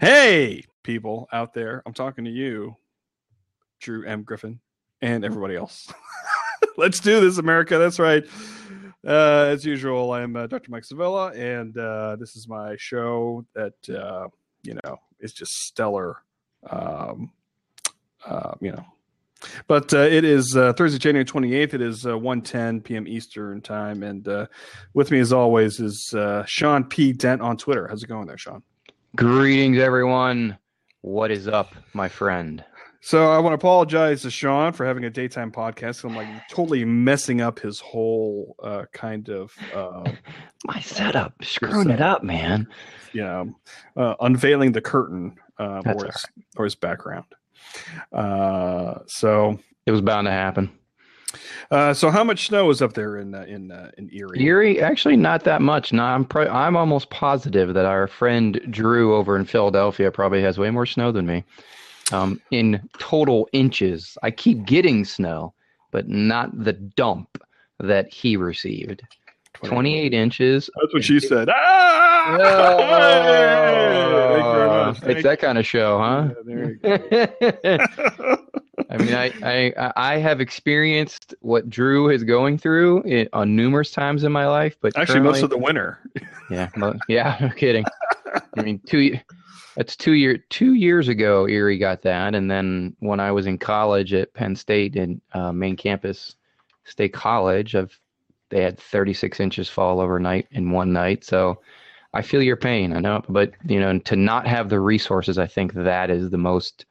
[0.00, 2.76] Hey, people out there, I'm talking to you,
[3.80, 4.24] Drew M.
[4.24, 4.60] Griffin,
[5.00, 5.90] and everybody else.
[6.76, 7.78] Let's do this, America.
[7.78, 8.22] That's right.
[9.06, 10.70] Uh, as usual, I'm uh, Dr.
[10.70, 14.28] Mike Sevilla, and uh, this is my show that, uh,
[14.62, 16.22] you know, is just stellar.
[16.68, 17.32] Um,
[18.26, 18.84] uh, you know,
[19.66, 21.72] but uh, it is uh, Thursday, January 28th.
[21.72, 23.08] It is uh, 1.10 p.m.
[23.08, 24.02] Eastern time.
[24.02, 24.46] And uh,
[24.92, 27.12] with me, as always, is uh, Sean P.
[27.14, 27.86] Dent on Twitter.
[27.88, 28.62] How's it going there, Sean?
[29.14, 30.58] Greetings, everyone.
[31.02, 32.64] What is up, my friend?
[33.00, 36.04] So I want to apologize to Sean for having a daytime podcast.
[36.04, 40.10] I'm like totally messing up his whole uh, kind of, uh,
[40.66, 42.66] My setup, screwing it up, man.
[43.12, 43.54] you know,
[43.96, 46.24] uh, unveiling the curtain uh, or, his,
[46.56, 47.26] or his background.
[48.12, 50.70] Uh, so, It was bound to happen.
[51.70, 54.42] Uh, so how much snow is up there in uh, in uh, in Erie?
[54.42, 55.92] Erie, actually, not that much.
[55.92, 60.58] No, I'm pro- I'm almost positive that our friend Drew over in Philadelphia probably has
[60.58, 61.44] way more snow than me.
[62.12, 65.54] Um, in total inches, I keep getting snow,
[65.90, 67.42] but not the dump
[67.80, 69.02] that he received.
[69.62, 70.70] 28 inches.
[70.80, 71.48] That's what she said.
[71.50, 72.12] Ah!
[72.26, 74.16] Hey!
[74.32, 75.02] Thank you very much.
[75.04, 76.28] it's that kind of show, huh?
[76.82, 78.36] Yeah, there you go.
[78.90, 83.90] I mean, I, I I have experienced what Drew is going through i on numerous
[83.90, 86.00] times in my life, but Actually, most of the winter.
[86.50, 87.84] yeah, mo- yeah, no kidding.
[88.56, 89.18] I mean, two
[89.76, 91.48] that's two year two years ago.
[91.48, 95.52] Erie got that, and then when I was in college at Penn State in uh,
[95.52, 96.36] main campus,
[96.84, 97.98] State College, I've
[98.48, 101.24] they had 36 inches fall overnight in one night.
[101.24, 101.60] So
[102.14, 102.94] I feel your pain.
[102.94, 106.38] I know, but you know, to not have the resources, I think that is the
[106.38, 106.86] most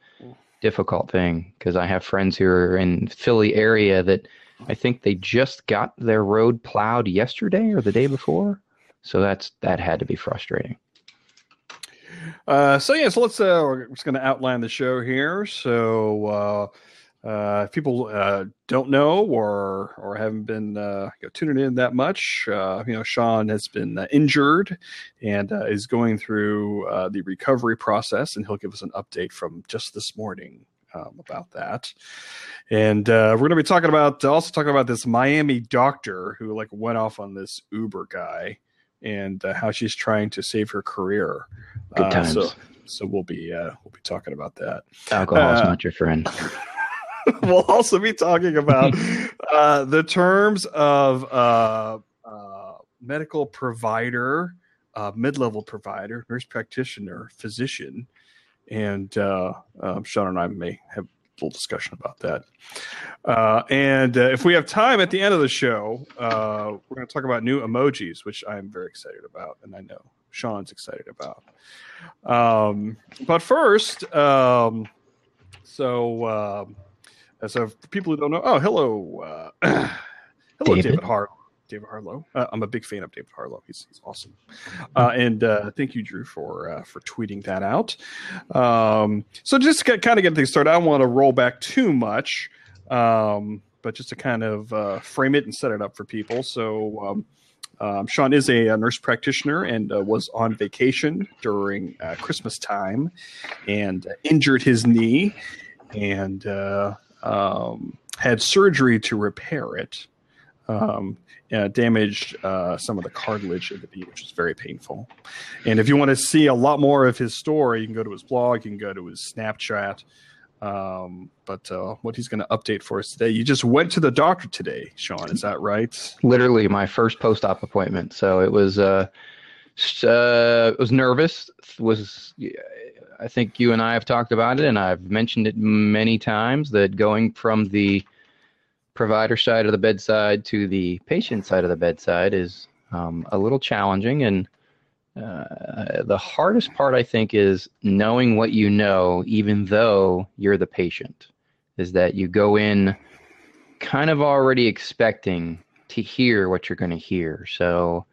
[0.61, 4.27] difficult thing because I have friends who are in Philly area that
[4.67, 8.61] I think they just got their road plowed yesterday or the day before.
[9.01, 10.77] So that's that had to be frustrating.
[12.47, 15.45] Uh, so yeah, so let's uh, we're just going to outline the show here.
[15.45, 16.67] So uh,
[17.25, 21.75] uh, if people uh, don't know or or haven't been uh, you know, tuning in
[21.75, 24.77] that much, uh, you know, Sean has been uh, injured
[25.23, 29.31] and uh, is going through uh, the recovery process, and he'll give us an update
[29.31, 30.65] from just this morning.
[30.93, 31.91] Um, about that,
[32.71, 36.55] and uh, we're going to be talking about also talking about this Miami doctor who
[36.55, 38.57] like went off on this Uber guy,
[39.01, 41.47] and uh, how she's trying to save her career.
[41.97, 42.33] Good Uh, times.
[42.33, 42.49] so,
[42.85, 44.83] so we'll be uh, we'll be talking about that.
[45.11, 46.29] Alcohol uh, not your friend.
[47.43, 48.93] we'll also be talking about
[49.51, 54.55] uh, the terms of uh, uh, medical provider,
[54.95, 58.07] uh, mid-level provider, nurse practitioner, physician,
[58.69, 62.43] and uh, um, Sean and I may have a little discussion about that.
[63.25, 67.13] Uh, and if we have time at the end of the show, we're going to
[67.13, 71.43] talk about new emojis, which I'm very excited about, and I know Sean's excited about.
[72.23, 74.87] Um, but first, um,
[75.63, 76.25] so.
[76.27, 76.75] Um,
[77.41, 79.89] uh, so for people who don't know, oh, hello, uh,
[80.59, 81.03] hello, David, David.
[81.03, 81.29] Har-
[81.67, 82.25] David Harlow.
[82.35, 83.63] Uh, I'm a big fan of David Harlow.
[83.65, 84.33] He's, he's awesome.
[84.95, 87.95] Uh, and uh, thank you, Drew, for uh, for tweeting that out.
[88.55, 91.59] Um, so just to kind of get things started, I don't want to roll back
[91.61, 92.49] too much,
[92.91, 96.43] um, but just to kind of uh, frame it and set it up for people.
[96.43, 96.99] So.
[97.05, 97.25] Um,
[97.81, 102.57] um, Sean is a, a nurse practitioner and uh, was on vacation during uh, Christmas
[102.57, 103.11] time
[103.67, 105.35] and uh, injured his knee
[105.93, 110.07] and uh, um, had surgery to repair it.
[110.67, 111.17] Um,
[111.53, 115.07] uh, damaged uh, some of the cartilage in the knee, which was very painful.
[115.65, 118.03] And if you want to see a lot more of his story, you can go
[118.03, 120.03] to his blog, you can go to his Snapchat.
[120.61, 123.99] Um, but uh, what he's going to update for us today, you just went to
[123.99, 125.29] the doctor today, Sean.
[125.29, 126.15] Is that right?
[126.23, 128.13] Literally my first post-op appointment.
[128.13, 129.07] So it was uh,
[130.03, 131.49] uh was nervous.
[131.77, 132.33] Was
[133.19, 136.71] I think you and I have talked about it, and I've mentioned it many times
[136.71, 138.03] that going from the
[138.93, 143.37] provider side of the bedside to the patient side of the bedside is um, a
[143.37, 144.23] little challenging.
[144.23, 144.47] And
[145.15, 150.67] uh, the hardest part, I think, is knowing what you know, even though you're the
[150.67, 151.27] patient,
[151.77, 152.95] is that you go in
[153.79, 155.59] kind of already expecting
[155.89, 157.45] to hear what you're going to hear.
[157.45, 158.05] So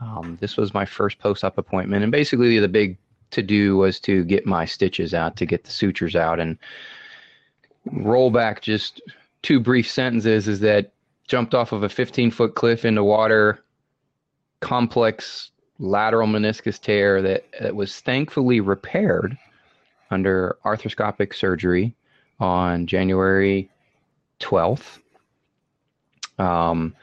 [0.00, 2.98] um, this was my first post-op appointment, and basically the big
[3.34, 6.58] to do was to get my stitches out, to get the sutures out, and
[7.86, 9.00] roll back just
[9.42, 10.48] two brief sentences.
[10.48, 10.92] Is that
[11.28, 13.62] jumped off of a 15 foot cliff into water,
[14.60, 19.36] complex lateral meniscus tear that, that was thankfully repaired
[20.10, 21.94] under arthroscopic surgery
[22.40, 23.68] on January
[24.40, 24.98] 12th.
[26.38, 26.94] Um,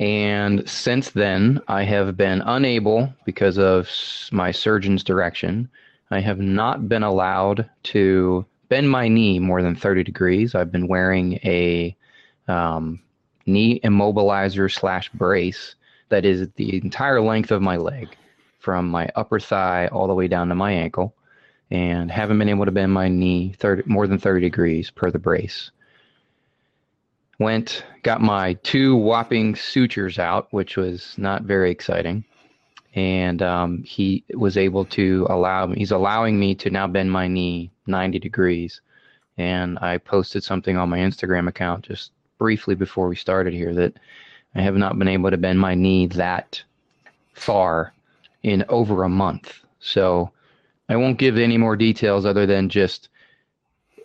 [0.00, 3.86] and since then, I have been unable, because of
[4.32, 5.68] my surgeon's direction,
[6.10, 10.54] I have not been allowed to bend my knee more than 30 degrees.
[10.54, 11.94] I've been wearing a
[12.48, 12.98] um,
[13.44, 15.74] knee immobilizer slash brace
[16.08, 18.08] that is the entire length of my leg
[18.58, 21.14] from my upper thigh all the way down to my ankle
[21.70, 25.18] and haven't been able to bend my knee 30, more than 30 degrees per the
[25.18, 25.70] brace.
[27.40, 32.22] Went, got my two whopping sutures out, which was not very exciting.
[32.94, 37.70] And um, he was able to allow he's allowing me to now bend my knee
[37.86, 38.82] 90 degrees.
[39.38, 43.96] And I posted something on my Instagram account just briefly before we started here that
[44.54, 46.62] I have not been able to bend my knee that
[47.32, 47.94] far
[48.42, 49.60] in over a month.
[49.80, 50.30] So
[50.90, 53.08] I won't give any more details other than just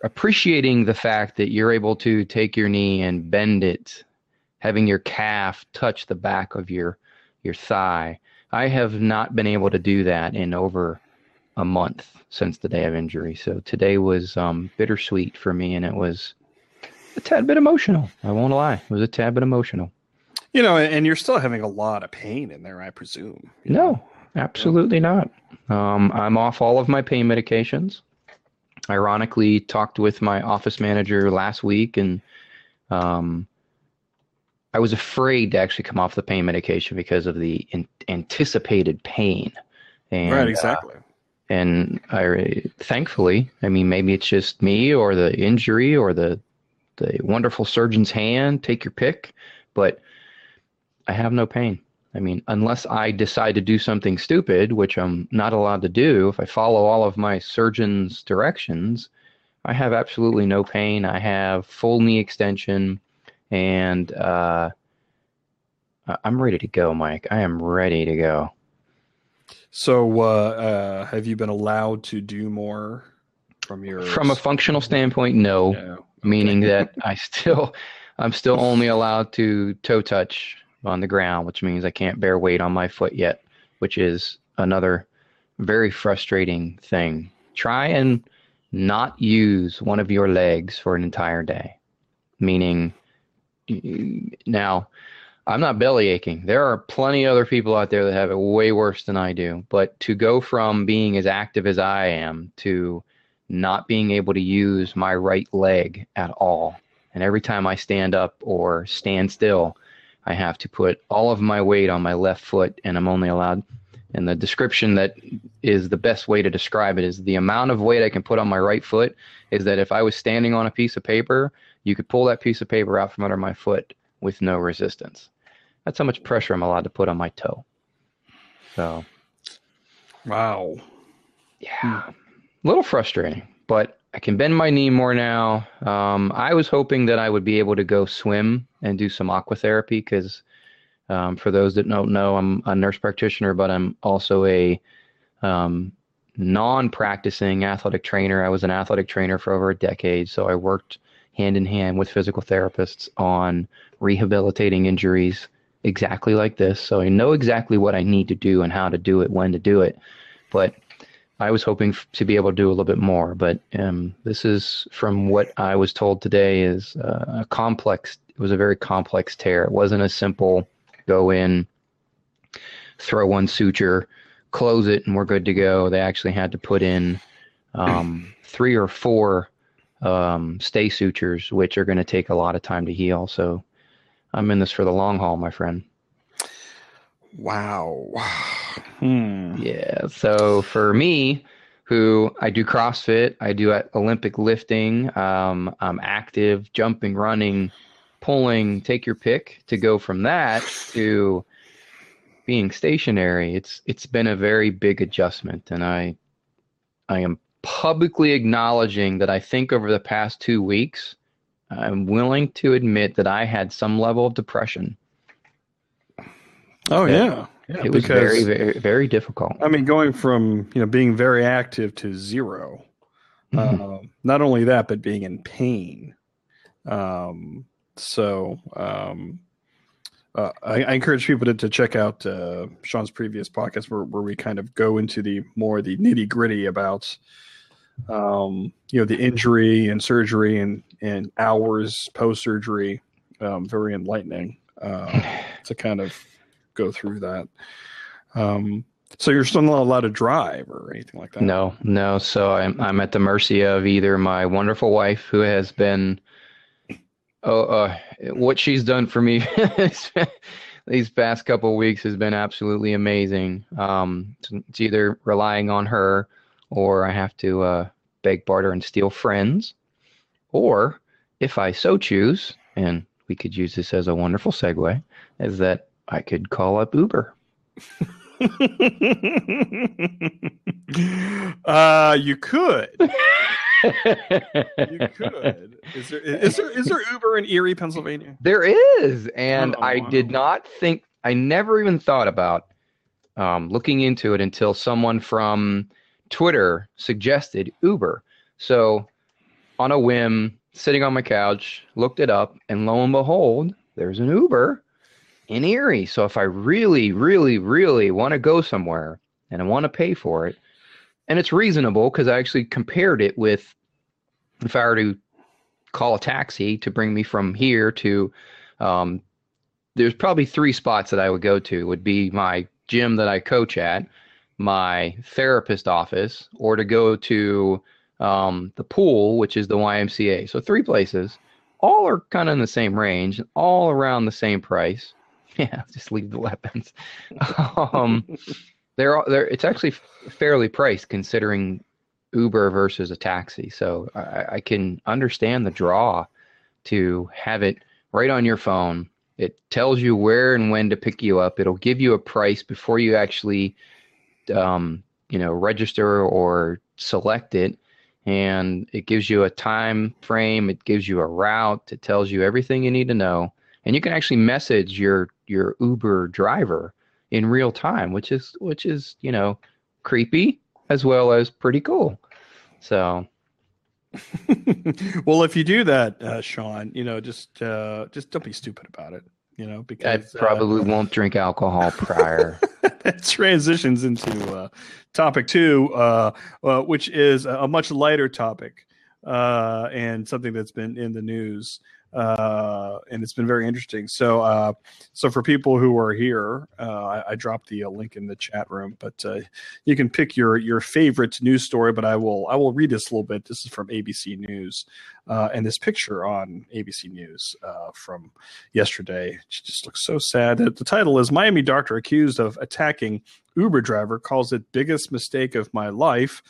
[0.02, 4.04] appreciating the fact that you're able to take your knee and bend it,
[4.58, 6.98] having your calf touch the back of your
[7.42, 8.18] your thigh.
[8.52, 11.00] I have not been able to do that in over
[11.56, 13.34] a month since the day of injury.
[13.34, 16.34] So today was um, bittersweet for me, and it was
[17.16, 18.10] a tad bit emotional.
[18.24, 19.90] I won't lie; it was a tad bit emotional.
[20.52, 23.50] You know, and you're still having a lot of pain in there, I presume.
[23.66, 24.02] No,
[24.36, 25.30] absolutely not.
[25.68, 28.00] Um, I'm off all of my pain medications.
[28.88, 32.20] Ironically, talked with my office manager last week, and
[32.90, 33.46] um,
[34.74, 39.02] I was afraid to actually come off the pain medication because of the in- anticipated
[39.02, 39.52] pain.
[40.10, 40.94] And, right, exactly.
[40.94, 41.00] Uh,
[41.48, 46.38] and I, thankfully, I mean, maybe it's just me or the injury or the
[46.96, 48.62] the wonderful surgeon's hand.
[48.62, 49.34] Take your pick,
[49.74, 50.00] but
[51.08, 51.78] I have no pain.
[52.16, 56.30] I mean, unless I decide to do something stupid, which I'm not allowed to do,
[56.30, 59.10] if I follow all of my surgeon's directions,
[59.66, 61.04] I have absolutely no pain.
[61.04, 63.00] I have full knee extension,
[63.50, 64.70] and uh,
[66.24, 67.26] I'm ready to go, Mike.
[67.30, 68.50] I am ready to go.
[69.70, 73.04] So, uh, uh, have you been allowed to do more
[73.60, 74.00] from your?
[74.00, 75.72] From a functional standpoint, no.
[75.72, 76.06] no.
[76.22, 77.74] Meaning that I still,
[78.18, 82.38] I'm still only allowed to toe touch on the ground, which means I can't bear
[82.38, 83.42] weight on my foot yet,
[83.78, 85.06] which is another
[85.58, 87.30] very frustrating thing.
[87.54, 88.22] Try and
[88.72, 91.76] not use one of your legs for an entire day.
[92.38, 92.92] Meaning,
[94.46, 94.88] now,
[95.46, 96.44] I'm not belly aching.
[96.44, 99.32] There are plenty of other people out there that have it way worse than I
[99.32, 99.64] do.
[99.68, 103.02] But to go from being as active as I am to
[103.48, 106.76] not being able to use my right leg at all,
[107.14, 109.76] and every time I stand up or stand still,
[110.26, 113.28] I have to put all of my weight on my left foot, and I'm only
[113.28, 113.62] allowed.
[114.14, 115.14] And the description that
[115.62, 118.38] is the best way to describe it is the amount of weight I can put
[118.38, 119.14] on my right foot
[119.50, 121.52] is that if I was standing on a piece of paper,
[121.84, 125.28] you could pull that piece of paper out from under my foot with no resistance.
[125.84, 127.64] That's how much pressure I'm allowed to put on my toe.
[128.74, 129.04] So,
[130.24, 130.76] wow.
[131.60, 132.08] Yeah.
[132.08, 132.14] A
[132.64, 135.68] little frustrating, but I can bend my knee more now.
[135.82, 139.28] Um, I was hoping that I would be able to go swim and do some
[139.28, 140.42] aqua therapy because,
[141.10, 144.80] um, for those that don't know, I'm a nurse practitioner, but I'm also a
[145.42, 145.92] um,
[146.38, 148.42] non-practicing athletic trainer.
[148.42, 150.96] I was an athletic trainer for over a decade, so I worked
[151.34, 153.68] hand in hand with physical therapists on
[154.00, 155.46] rehabilitating injuries
[155.84, 156.80] exactly like this.
[156.80, 159.52] So I know exactly what I need to do and how to do it, when
[159.52, 159.98] to do it.
[160.50, 160.74] But
[161.38, 164.44] I was hoping to be able to do a little bit more, but um, this
[164.44, 168.18] is from what I was told today is uh, a complex.
[168.28, 169.64] It was a very complex tear.
[169.64, 170.68] It wasn't a simple
[171.06, 171.66] go in,
[172.98, 174.08] throw one suture,
[174.50, 175.90] close it, and we're good to go.
[175.90, 177.20] They actually had to put in
[177.74, 179.50] um, three or four
[180.00, 183.26] um, stay sutures, which are going to take a lot of time to heal.
[183.26, 183.62] So
[184.32, 185.84] I'm in this for the long haul, my friend.
[187.36, 188.08] Wow.
[188.98, 189.56] Hmm.
[189.58, 190.06] Yeah.
[190.08, 191.44] So for me,
[191.84, 197.70] who I do CrossFit, I do Olympic lifting, um, I'm active, jumping, running,
[198.20, 199.62] pulling, take your pick.
[199.68, 201.44] To go from that to
[202.44, 206.16] being stationary, it's it's been a very big adjustment, and I
[207.08, 211.14] I am publicly acknowledging that I think over the past two weeks,
[211.70, 214.96] I'm willing to admit that I had some level of depression.
[216.90, 217.46] Oh yeah.
[217.68, 219.52] Yeah, it was because, very, very, very difficult.
[219.60, 222.84] I mean, going from you know being very active to 0
[223.52, 223.82] mm-hmm.
[223.82, 226.14] uh, not only that, but being in pain.
[226.86, 227.64] Um,
[227.96, 229.40] so um,
[230.36, 234.22] uh, I, I, encourage people to, to check out uh, Sean's previous podcast where, where
[234.22, 237.16] we kind of go into the more the nitty gritty about
[238.08, 243.00] um, you know the injury and surgery and and hours post surgery.
[243.40, 246.14] Um, very enlightening uh, to kind of
[246.76, 247.48] go through that.
[248.34, 248.84] Um,
[249.18, 251.42] So you're still not allowed to drive or anything like that.
[251.42, 252.18] No, no.
[252.18, 256.20] So I'm I'm at the mercy of either my wonderful wife, who has been,
[257.42, 257.96] oh, uh,
[258.32, 259.44] what she's done for me
[260.86, 263.64] these past couple weeks has been absolutely amazing.
[263.78, 266.28] Um, it's, it's either relying on her,
[266.70, 267.88] or I have to uh,
[268.22, 269.74] beg, barter, and steal friends,
[270.52, 271.00] or
[271.40, 275.02] if I so choose, and we could use this as a wonderful segue,
[275.40, 277.34] is that I could call up Uber.
[281.64, 282.90] uh, you could.
[283.00, 283.08] you
[285.14, 285.78] could.
[285.94, 288.36] Is there is there is there Uber in Erie, Pennsylvania?
[288.40, 290.08] There is, and oh, I wow.
[290.08, 291.02] did not think.
[291.24, 292.68] I never even thought about
[293.36, 295.88] um, looking into it until someone from
[296.30, 298.22] Twitter suggested Uber.
[298.58, 299.06] So,
[299.78, 304.20] on a whim, sitting on my couch, looked it up, and lo and behold, there's
[304.20, 304.82] an Uber
[305.48, 306.06] in Erie.
[306.06, 310.14] So if I really, really, really want to go somewhere and I want to pay
[310.14, 310.56] for it,
[311.28, 313.74] and it's reasonable because I actually compared it with
[314.64, 315.18] if I were to
[315.92, 318.32] call a taxi to bring me from here to,
[318.80, 319.20] um,
[319.94, 321.86] there's probably three spots that I would go to.
[321.86, 324.06] Would be my gym that I coach at,
[324.58, 327.82] my therapist office, or to go to
[328.20, 330.48] um, the pool, which is the YMCA.
[330.48, 331.38] So three places.
[331.80, 335.12] All are kind of in the same range, all around the same price.
[335.58, 336.92] Yeah, just leave the weapons.
[337.76, 338.26] um,
[338.96, 339.92] they're they're it's actually
[340.28, 341.82] fairly priced considering
[342.34, 343.70] Uber versus a taxi.
[343.70, 346.26] So I, I can understand the draw
[346.84, 347.78] to have it
[348.12, 349.08] right on your phone.
[349.38, 351.60] It tells you where and when to pick you up.
[351.60, 353.76] It'll give you a price before you actually,
[354.54, 357.78] um, you know, register or select it,
[358.24, 360.70] and it gives you a time frame.
[360.70, 361.92] It gives you a route.
[361.92, 363.52] It tells you everything you need to know,
[363.84, 366.94] and you can actually message your your Uber driver
[367.30, 369.58] in real time, which is which is you know
[370.02, 372.18] creepy as well as pretty cool.
[372.80, 373.26] So.
[375.26, 378.86] well, if you do that, uh, Sean, you know, just uh, just don't be stupid
[378.88, 379.24] about it.
[379.56, 382.58] You know, because I probably uh, won't drink alcohol prior.
[382.82, 384.68] that transitions into uh,
[385.12, 386.30] topic two, uh,
[386.62, 388.86] uh, which is a much lighter topic
[389.24, 391.80] and something that's been in the news
[392.12, 394.08] uh, and it's been very interesting.
[394.08, 394.72] So, uh,
[395.12, 398.36] so for people who are here, uh, I, I, dropped the uh, link in the
[398.36, 399.40] chat room, but uh,
[399.84, 401.92] you can pick your your favorite news story.
[401.92, 403.44] But I will I will read this a little bit.
[403.44, 404.86] This is from ABC News,
[405.26, 407.54] uh, and this picture on ABC News
[407.94, 408.30] from
[408.72, 410.58] yesterday she just looks so sad.
[410.58, 413.22] The title is Miami doctor accused of attacking
[413.56, 416.42] Uber driver calls it biggest mistake of my life.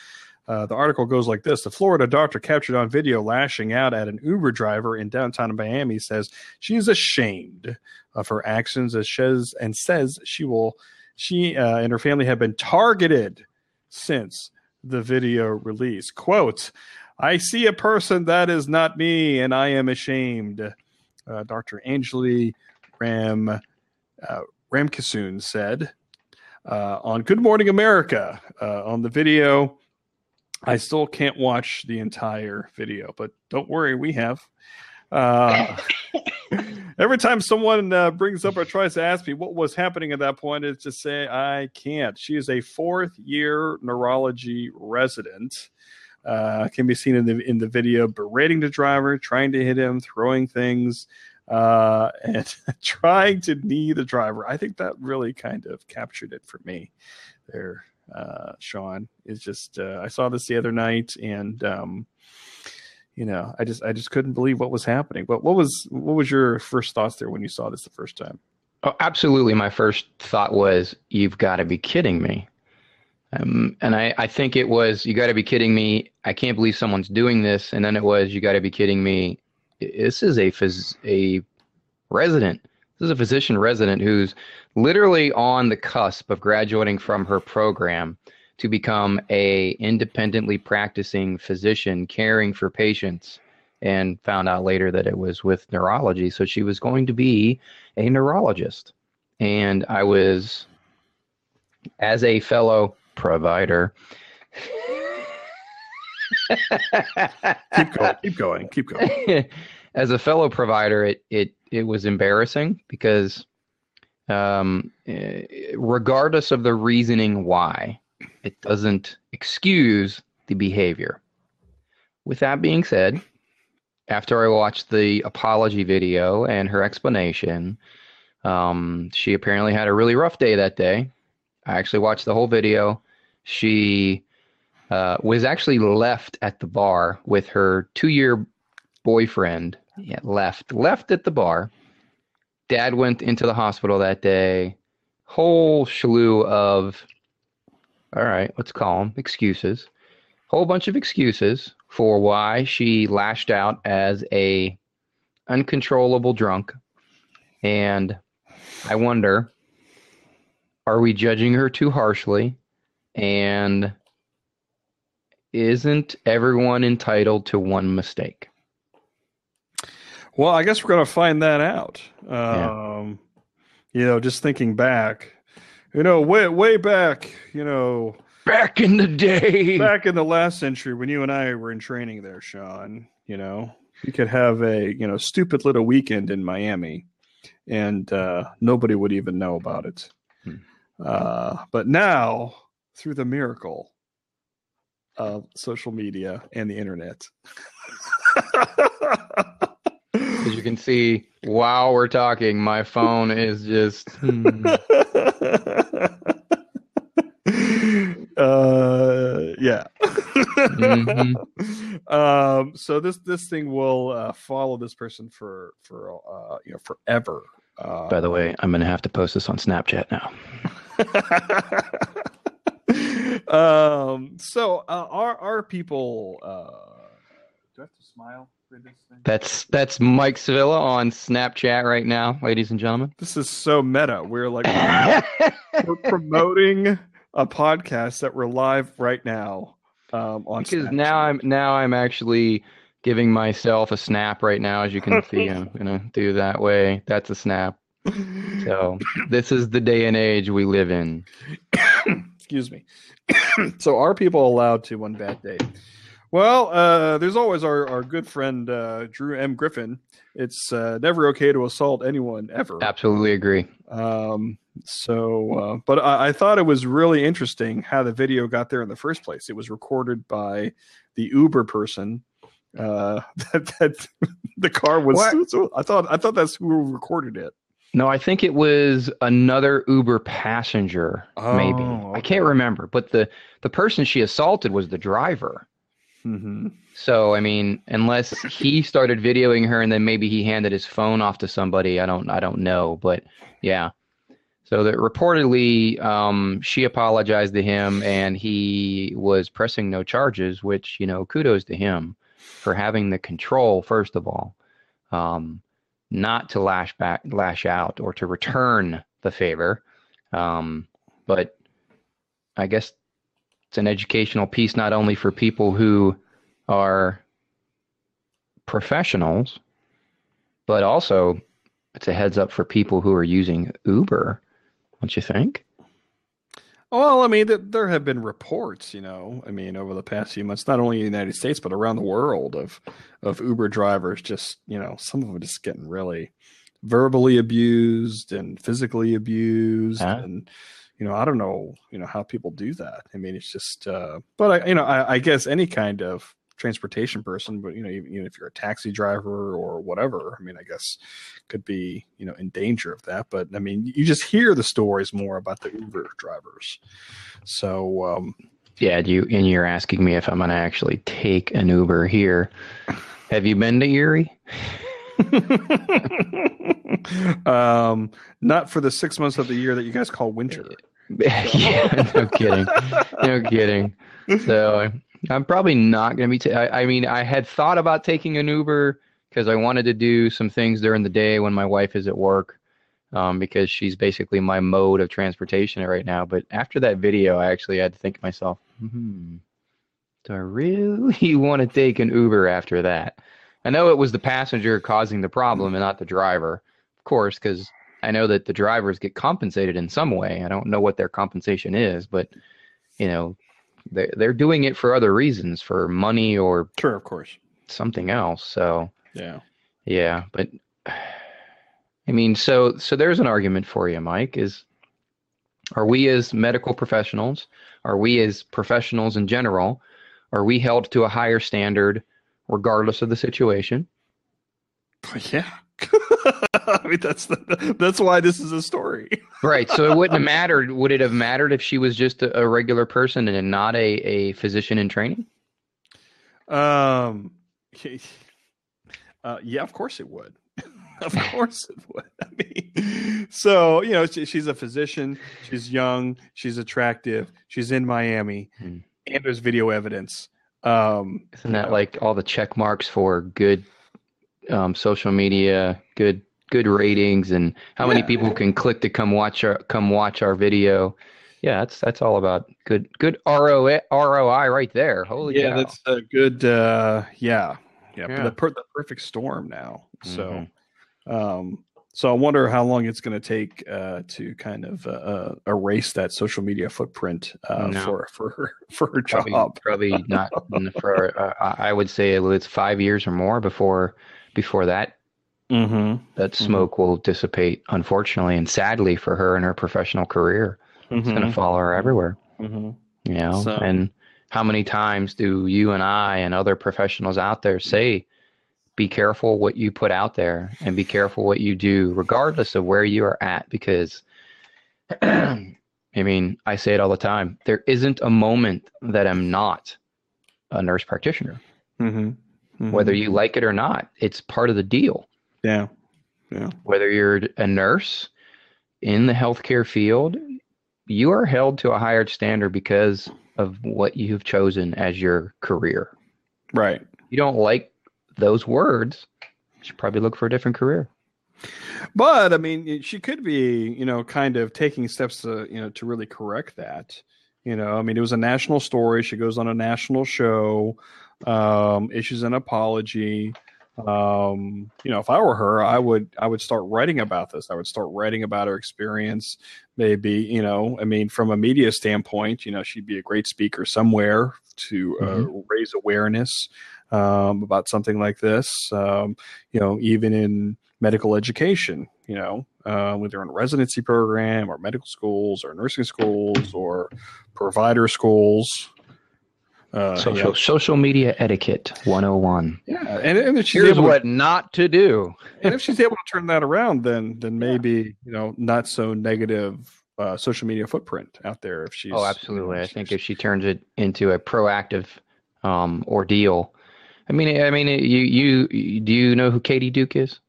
[0.48, 4.08] Uh, the article goes like this The Florida doctor captured on video lashing out at
[4.08, 7.76] an Uber driver in downtown Miami says she's ashamed
[8.14, 10.76] of her actions as says, and says she will
[11.16, 13.44] she uh, and her family have been targeted
[13.88, 14.50] since
[14.84, 16.10] the video release.
[16.10, 16.70] Quote,
[17.18, 20.60] I see a person that is not me and I am ashamed.
[21.26, 21.82] Uh, Dr.
[21.86, 22.52] Anjali
[23.00, 24.40] Ram uh,
[25.40, 25.92] said
[26.70, 29.78] uh, on Good Morning America uh, on the video
[30.66, 34.40] I still can't watch the entire video, but don't worry, we have.
[35.12, 35.76] Uh,
[36.98, 40.18] every time someone uh, brings up or tries to ask me what was happening at
[40.18, 42.18] that point, it's to say I can't.
[42.18, 45.70] She is a fourth year neurology resident.
[46.24, 49.78] Uh, can be seen in the in the video berating the driver, trying to hit
[49.78, 51.06] him, throwing things,
[51.46, 54.48] uh, and trying to knee the driver.
[54.48, 56.90] I think that really kind of captured it for me.
[57.52, 59.08] There, uh, Sean.
[59.24, 62.06] Is just uh, I saw this the other night, and um,
[63.14, 65.24] you know, I just I just couldn't believe what was happening.
[65.24, 68.16] But what was what was your first thoughts there when you saw this the first
[68.16, 68.38] time?
[68.82, 69.54] Oh, absolutely.
[69.54, 72.48] My first thought was, "You've got to be kidding me."
[73.32, 76.56] Um, and I, I think it was, "You got to be kidding me." I can't
[76.56, 77.72] believe someone's doing this.
[77.72, 79.38] And then it was, "You got to be kidding me."
[79.80, 81.42] This is a phys- a
[82.10, 82.60] resident
[82.98, 84.34] this is a physician resident who's
[84.74, 88.16] literally on the cusp of graduating from her program
[88.58, 93.38] to become a independently practicing physician caring for patients
[93.82, 96.30] and found out later that it was with neurology.
[96.30, 97.60] So she was going to be
[97.96, 98.94] a neurologist.
[99.40, 100.66] And i was
[102.00, 103.92] as a fellow provider
[106.48, 109.46] keep going keep going keep going.
[109.94, 113.44] as a fellow provider it it it was embarrassing because
[114.28, 115.42] um, eh,
[115.76, 118.00] regardless of the reasoning why,
[118.42, 121.20] it doesn't excuse the behavior.
[122.24, 123.20] With that being said,
[124.08, 127.78] after I watched the apology video and her explanation,
[128.44, 131.10] um, she apparently had a really rough day that day.
[131.66, 133.02] I actually watched the whole video.
[133.42, 134.24] She
[134.90, 138.46] uh, was actually left at the bar with her two-year
[139.02, 139.76] boyfriend.
[139.98, 141.70] Yeah, left left at the bar.
[142.68, 144.76] Dad went into the hospital that day.
[145.24, 147.02] Whole slew of,
[148.14, 149.88] all right, let's call them excuses.
[150.48, 154.78] Whole bunch of excuses for why she lashed out as a
[155.48, 156.72] uncontrollable drunk.
[157.62, 158.16] And
[158.88, 159.52] I wonder,
[160.86, 162.56] are we judging her too harshly?
[163.14, 163.92] And
[165.52, 168.48] isn't everyone entitled to one mistake?
[170.36, 172.02] Well, I guess we're going to find that out.
[172.28, 172.70] Yeah.
[172.98, 173.18] Um,
[173.92, 175.32] You know, just thinking back,
[175.94, 179.76] you know, way way back, you know, Back in the day.
[179.78, 183.08] back in the last century when you and I were in training there, Sean.
[183.26, 183.74] You know,
[184.04, 187.06] you could have a you know stupid little weekend in Miami,
[187.66, 190.08] and uh, nobody would even know about it.
[190.44, 190.54] Hmm.
[191.04, 192.54] Uh, but now,
[192.96, 193.90] through the miracle
[195.16, 197.26] of social media and the internet.
[200.46, 204.10] As you can see, while we're talking, my phone is just.
[204.16, 204.66] hmm.
[208.36, 209.86] uh yeah
[210.76, 211.36] Mhm.
[212.12, 216.78] um so this this thing will uh follow this person for for uh you know
[216.84, 217.42] forever
[217.78, 220.30] uh By the way, I'm going to have to post this on Snapchat now.
[223.48, 226.70] um so uh are are people uh
[227.74, 228.55] do i have to smile for this thing
[229.24, 233.12] That's that's Mike Sevilla on Snapchat right now, ladies and gentlemen.
[233.18, 234.66] this is so meta we're like
[235.86, 236.98] we're promoting
[237.34, 239.76] a podcast that we're live right now
[240.12, 240.92] um on because Snapchat.
[240.92, 242.64] now I'm now I'm actually
[243.02, 245.48] giving myself a snap right now, as you can see.
[245.48, 247.02] I'm gonna do that way.
[247.06, 247.78] That's a snap.
[248.64, 248.98] So
[249.30, 251.24] this is the day and age we live in.
[252.36, 252.84] excuse me
[253.78, 255.62] so are people allowed to one bad date
[256.30, 259.54] well uh there's always our, our good friend uh drew m.
[259.54, 259.98] Griffin.
[260.34, 262.82] It's uh never okay to assault anyone ever.
[262.82, 263.66] Absolutely agree.
[263.88, 268.68] um so uh but I, I thought it was really interesting how the video got
[268.70, 269.48] there in the first place.
[269.48, 270.72] It was recorded by
[271.14, 272.22] the uber person
[272.78, 273.20] uh
[273.52, 274.08] that, that
[274.58, 275.18] the car was
[275.50, 277.52] so i thought i thought that's who recorded it.
[277.94, 281.82] No, I think it was another Uber passenger, maybe.
[281.82, 283.26] Oh, I can't remember, but the
[283.62, 285.66] the person she assaulted was the driver.
[286.26, 286.68] Mm-hmm.
[286.94, 291.20] So I mean, unless he started videoing her and then maybe he handed his phone
[291.20, 293.22] off to somebody, I don't I don't know, but
[293.62, 293.90] yeah.
[294.64, 300.96] So that reportedly, um, she apologized to him and he was pressing no charges, which
[300.98, 304.56] you know, kudos to him for having the control first of all,
[305.12, 305.60] um,
[306.10, 309.82] not to lash back, lash out, or to return the favor.
[310.32, 310.88] Um,
[311.26, 311.56] but
[312.56, 312.92] I guess
[313.76, 316.16] it's an educational piece not only for people who
[316.66, 317.22] are
[318.64, 319.58] professionals,
[320.66, 321.38] but also
[321.94, 324.40] it's a heads up for people who are using Uber,
[324.98, 325.66] don't you think?
[326.90, 330.32] Well, I mean, th- there have been reports, you know, I mean, over the past
[330.32, 332.80] few months, not only in the United States but around the world, of
[333.22, 336.32] of Uber drivers just, you know, some of them just getting really
[336.82, 340.20] verbally abused and physically abused, Huh?
[340.24, 340.48] and
[340.98, 343.02] you know, I don't know, you know, how people do that.
[343.14, 346.34] I mean, it's just, uh, but I, you know, I, I guess any kind of
[346.56, 350.42] transportation person, but you know, even, even if you're a taxi driver or whatever, I
[350.42, 350.96] mean, I guess
[351.48, 353.26] could be, you know, in danger of that.
[353.30, 356.78] But I mean, you just hear the stories more about the Uber drivers.
[357.44, 358.34] So, um,
[358.78, 362.50] Yeah, you and you're asking me if I'm going to actually take an Uber here.
[363.30, 364.32] Have you been to Erie?
[367.46, 370.64] um, not for the six months of the year that you guys call winter.
[371.08, 372.66] yeah, no kidding.
[373.22, 373.94] No kidding.
[374.44, 374.90] So
[375.30, 376.54] I'm probably not going to be.
[376.54, 380.50] I mean, I had thought about taking an Uber because I wanted to do some
[380.50, 382.58] things during the day when my wife is at work,
[383.12, 386.24] um, because she's basically my mode of transportation right now.
[386.24, 389.36] But after that video, I actually had to think to myself, hmm,
[390.24, 393.18] do I really want to take an Uber after that?
[393.66, 396.62] I know it was the passenger causing the problem and not the driver,
[396.98, 397.68] of course, because
[398.04, 400.44] I know that the drivers get compensated in some way.
[400.44, 402.28] I don't know what their compensation is, but
[402.98, 403.36] you know,
[403.90, 407.36] they they're doing it for other reasons, for money or Sure, of course.
[407.66, 408.44] something else.
[408.44, 409.40] So Yeah.
[409.84, 410.48] yeah, but
[410.86, 414.36] I mean, so so there's an argument for you, Mike.
[414.36, 414.64] Is
[415.74, 417.48] are we as medical professionals,
[417.84, 419.82] are we as professionals in general,
[420.32, 422.04] are we held to a higher standard
[422.48, 423.86] regardless of the situation?
[425.30, 425.50] Yeah.
[426.66, 429.08] I mean, that's the, that's why this is a story.
[429.42, 429.70] right.
[429.70, 430.70] So it wouldn't have mattered.
[430.72, 433.94] Would it have mattered if she was just a, a regular person and not a,
[433.98, 435.26] a physician in training?
[436.48, 437.32] Um,
[439.24, 440.34] uh, yeah, of course it would.
[441.02, 442.04] of course it would.
[442.22, 445.18] I mean, so you know, she, she's a physician.
[445.48, 446.16] She's young.
[446.34, 447.30] She's attractive.
[447.48, 448.78] She's in Miami, hmm.
[449.06, 450.28] and there's video evidence.
[450.66, 453.64] Um, Isn't that like all the check marks for good
[454.50, 457.94] um, social media, good good ratings, and how yeah.
[457.94, 460.96] many people can click to come watch our come watch our video?
[461.42, 465.04] Yeah, that's that's all about good good ROI ROI right there.
[465.04, 465.56] Holy yeah, cow.
[465.56, 466.44] that's a good.
[466.44, 467.56] Uh, yeah,
[467.96, 468.24] yeah, yeah.
[468.24, 469.84] The, per, the perfect storm now.
[470.02, 470.48] So,
[471.06, 471.14] mm-hmm.
[471.14, 471.64] um,
[471.96, 475.34] so I wonder how long it's going to take uh, to kind of uh, uh,
[475.46, 477.82] erase that social media footprint uh, no.
[477.86, 479.58] for for her for her probably, job.
[479.62, 480.30] Probably not
[480.78, 481.18] for.
[481.18, 483.96] Uh, I would say it's five years or more before
[484.34, 484.98] before that.
[485.50, 486.04] Mm-hmm.
[486.16, 486.44] That mm-hmm.
[486.44, 486.82] smoke mm-hmm.
[486.82, 490.58] will dissipate, unfortunately, and sadly for her and her professional career.
[490.90, 491.30] It's going to mm-hmm.
[491.30, 492.18] follow her everywhere.
[492.38, 492.72] Mm-hmm.
[493.10, 493.52] You know, so.
[493.52, 493.88] and
[494.28, 498.06] how many times do you and I and other professionals out there say,
[498.76, 502.64] be careful what you put out there and be careful what you do, regardless of
[502.64, 504.02] where you are at, because
[505.02, 505.56] I
[505.94, 507.38] mean, I say it all the time.
[507.46, 509.74] There isn't a moment that I'm not
[510.50, 511.40] a nurse practitioner.
[511.80, 512.08] Mm-hmm.
[512.08, 512.70] Mm-hmm.
[512.70, 515.08] Whether you like it or not, it's part of the deal.
[515.42, 515.68] Yeah.
[516.30, 516.50] Yeah.
[516.64, 518.08] Whether you're a nurse
[518.82, 520.16] in the healthcare field,
[520.86, 525.90] you are held to a higher standard because of what you've chosen as your career.
[526.52, 526.80] Right.
[527.10, 527.72] You don't like
[528.16, 529.06] those words,
[529.62, 530.88] should probably look for a different career.
[531.94, 535.70] But I mean, she could be, you know, kind of taking steps to, you know,
[535.70, 537.00] to really correct that.
[537.44, 539.02] You know, I mean, it was a national story.
[539.02, 540.76] She goes on a national show,
[541.26, 543.34] um, issues an apology
[543.86, 547.50] um you know if i were her i would i would start writing about this
[547.50, 549.36] i would start writing about her experience
[549.76, 553.26] maybe you know i mean from a media standpoint you know she'd be a great
[553.26, 555.40] speaker somewhere to uh, mm-hmm.
[555.48, 556.48] raise awareness
[556.90, 559.16] um, about something like this um,
[559.52, 564.86] you know even in medical education you know uh, whether in residency program or medical
[564.86, 566.90] schools or nursing schools or
[567.34, 568.70] provider schools
[569.72, 570.36] uh, social yeah.
[570.36, 572.58] social media etiquette 101.
[572.66, 575.12] Yeah, and, and if she's here's what to, not to do.
[575.42, 577.90] and if she's able to turn that around, then then maybe yeah.
[578.04, 581.64] you know not so negative uh, social media footprint out there.
[581.64, 582.56] If she's oh, absolutely.
[582.56, 584.86] You know, I think if she turns it into a proactive
[585.42, 586.54] um, ordeal.
[587.08, 590.20] I mean, I mean, you you do you know who Katie Duke is?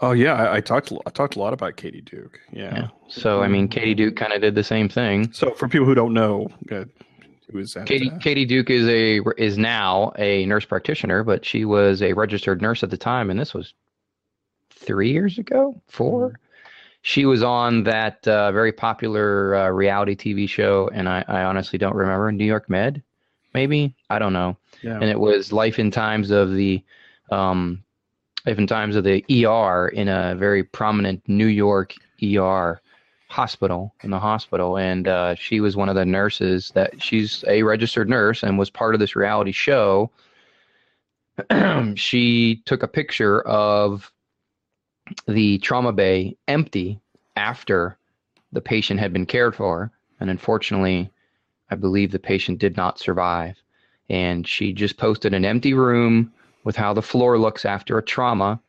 [0.00, 2.40] Oh yeah, I, I, talked I talked a lot about Katie Duke.
[2.50, 2.74] Yeah.
[2.74, 2.88] yeah.
[3.08, 5.32] So I mean, Katie Duke kind of did the same thing.
[5.32, 6.84] So for people who don't know, uh,
[7.50, 7.86] who is that?
[7.86, 12.62] Katie, Katie Duke is a is now a nurse practitioner, but she was a registered
[12.62, 13.74] nurse at the time, and this was
[14.70, 16.34] three years ago, 4 mm-hmm.
[17.02, 21.78] She was on that uh, very popular uh, reality TV show, and I, I honestly
[21.78, 23.00] don't remember New York Med,
[23.54, 24.56] maybe I don't know.
[24.82, 24.94] Yeah.
[24.94, 26.82] And it was Life in Times of the
[27.30, 27.82] um,
[28.46, 32.80] Life in Times of the ER in a very prominent New York ER
[33.28, 34.78] hospital in the hospital.
[34.78, 38.70] And uh, she was one of the nurses that she's a registered nurse and was
[38.70, 40.10] part of this reality show.
[41.96, 44.10] She took a picture of
[45.28, 47.00] the trauma bay empty
[47.36, 47.98] after
[48.52, 49.92] the patient had been cared for.
[50.20, 51.10] And unfortunately
[51.70, 53.56] i believe the patient did not survive
[54.08, 56.32] and she just posted an empty room
[56.64, 58.60] with how the floor looks after a trauma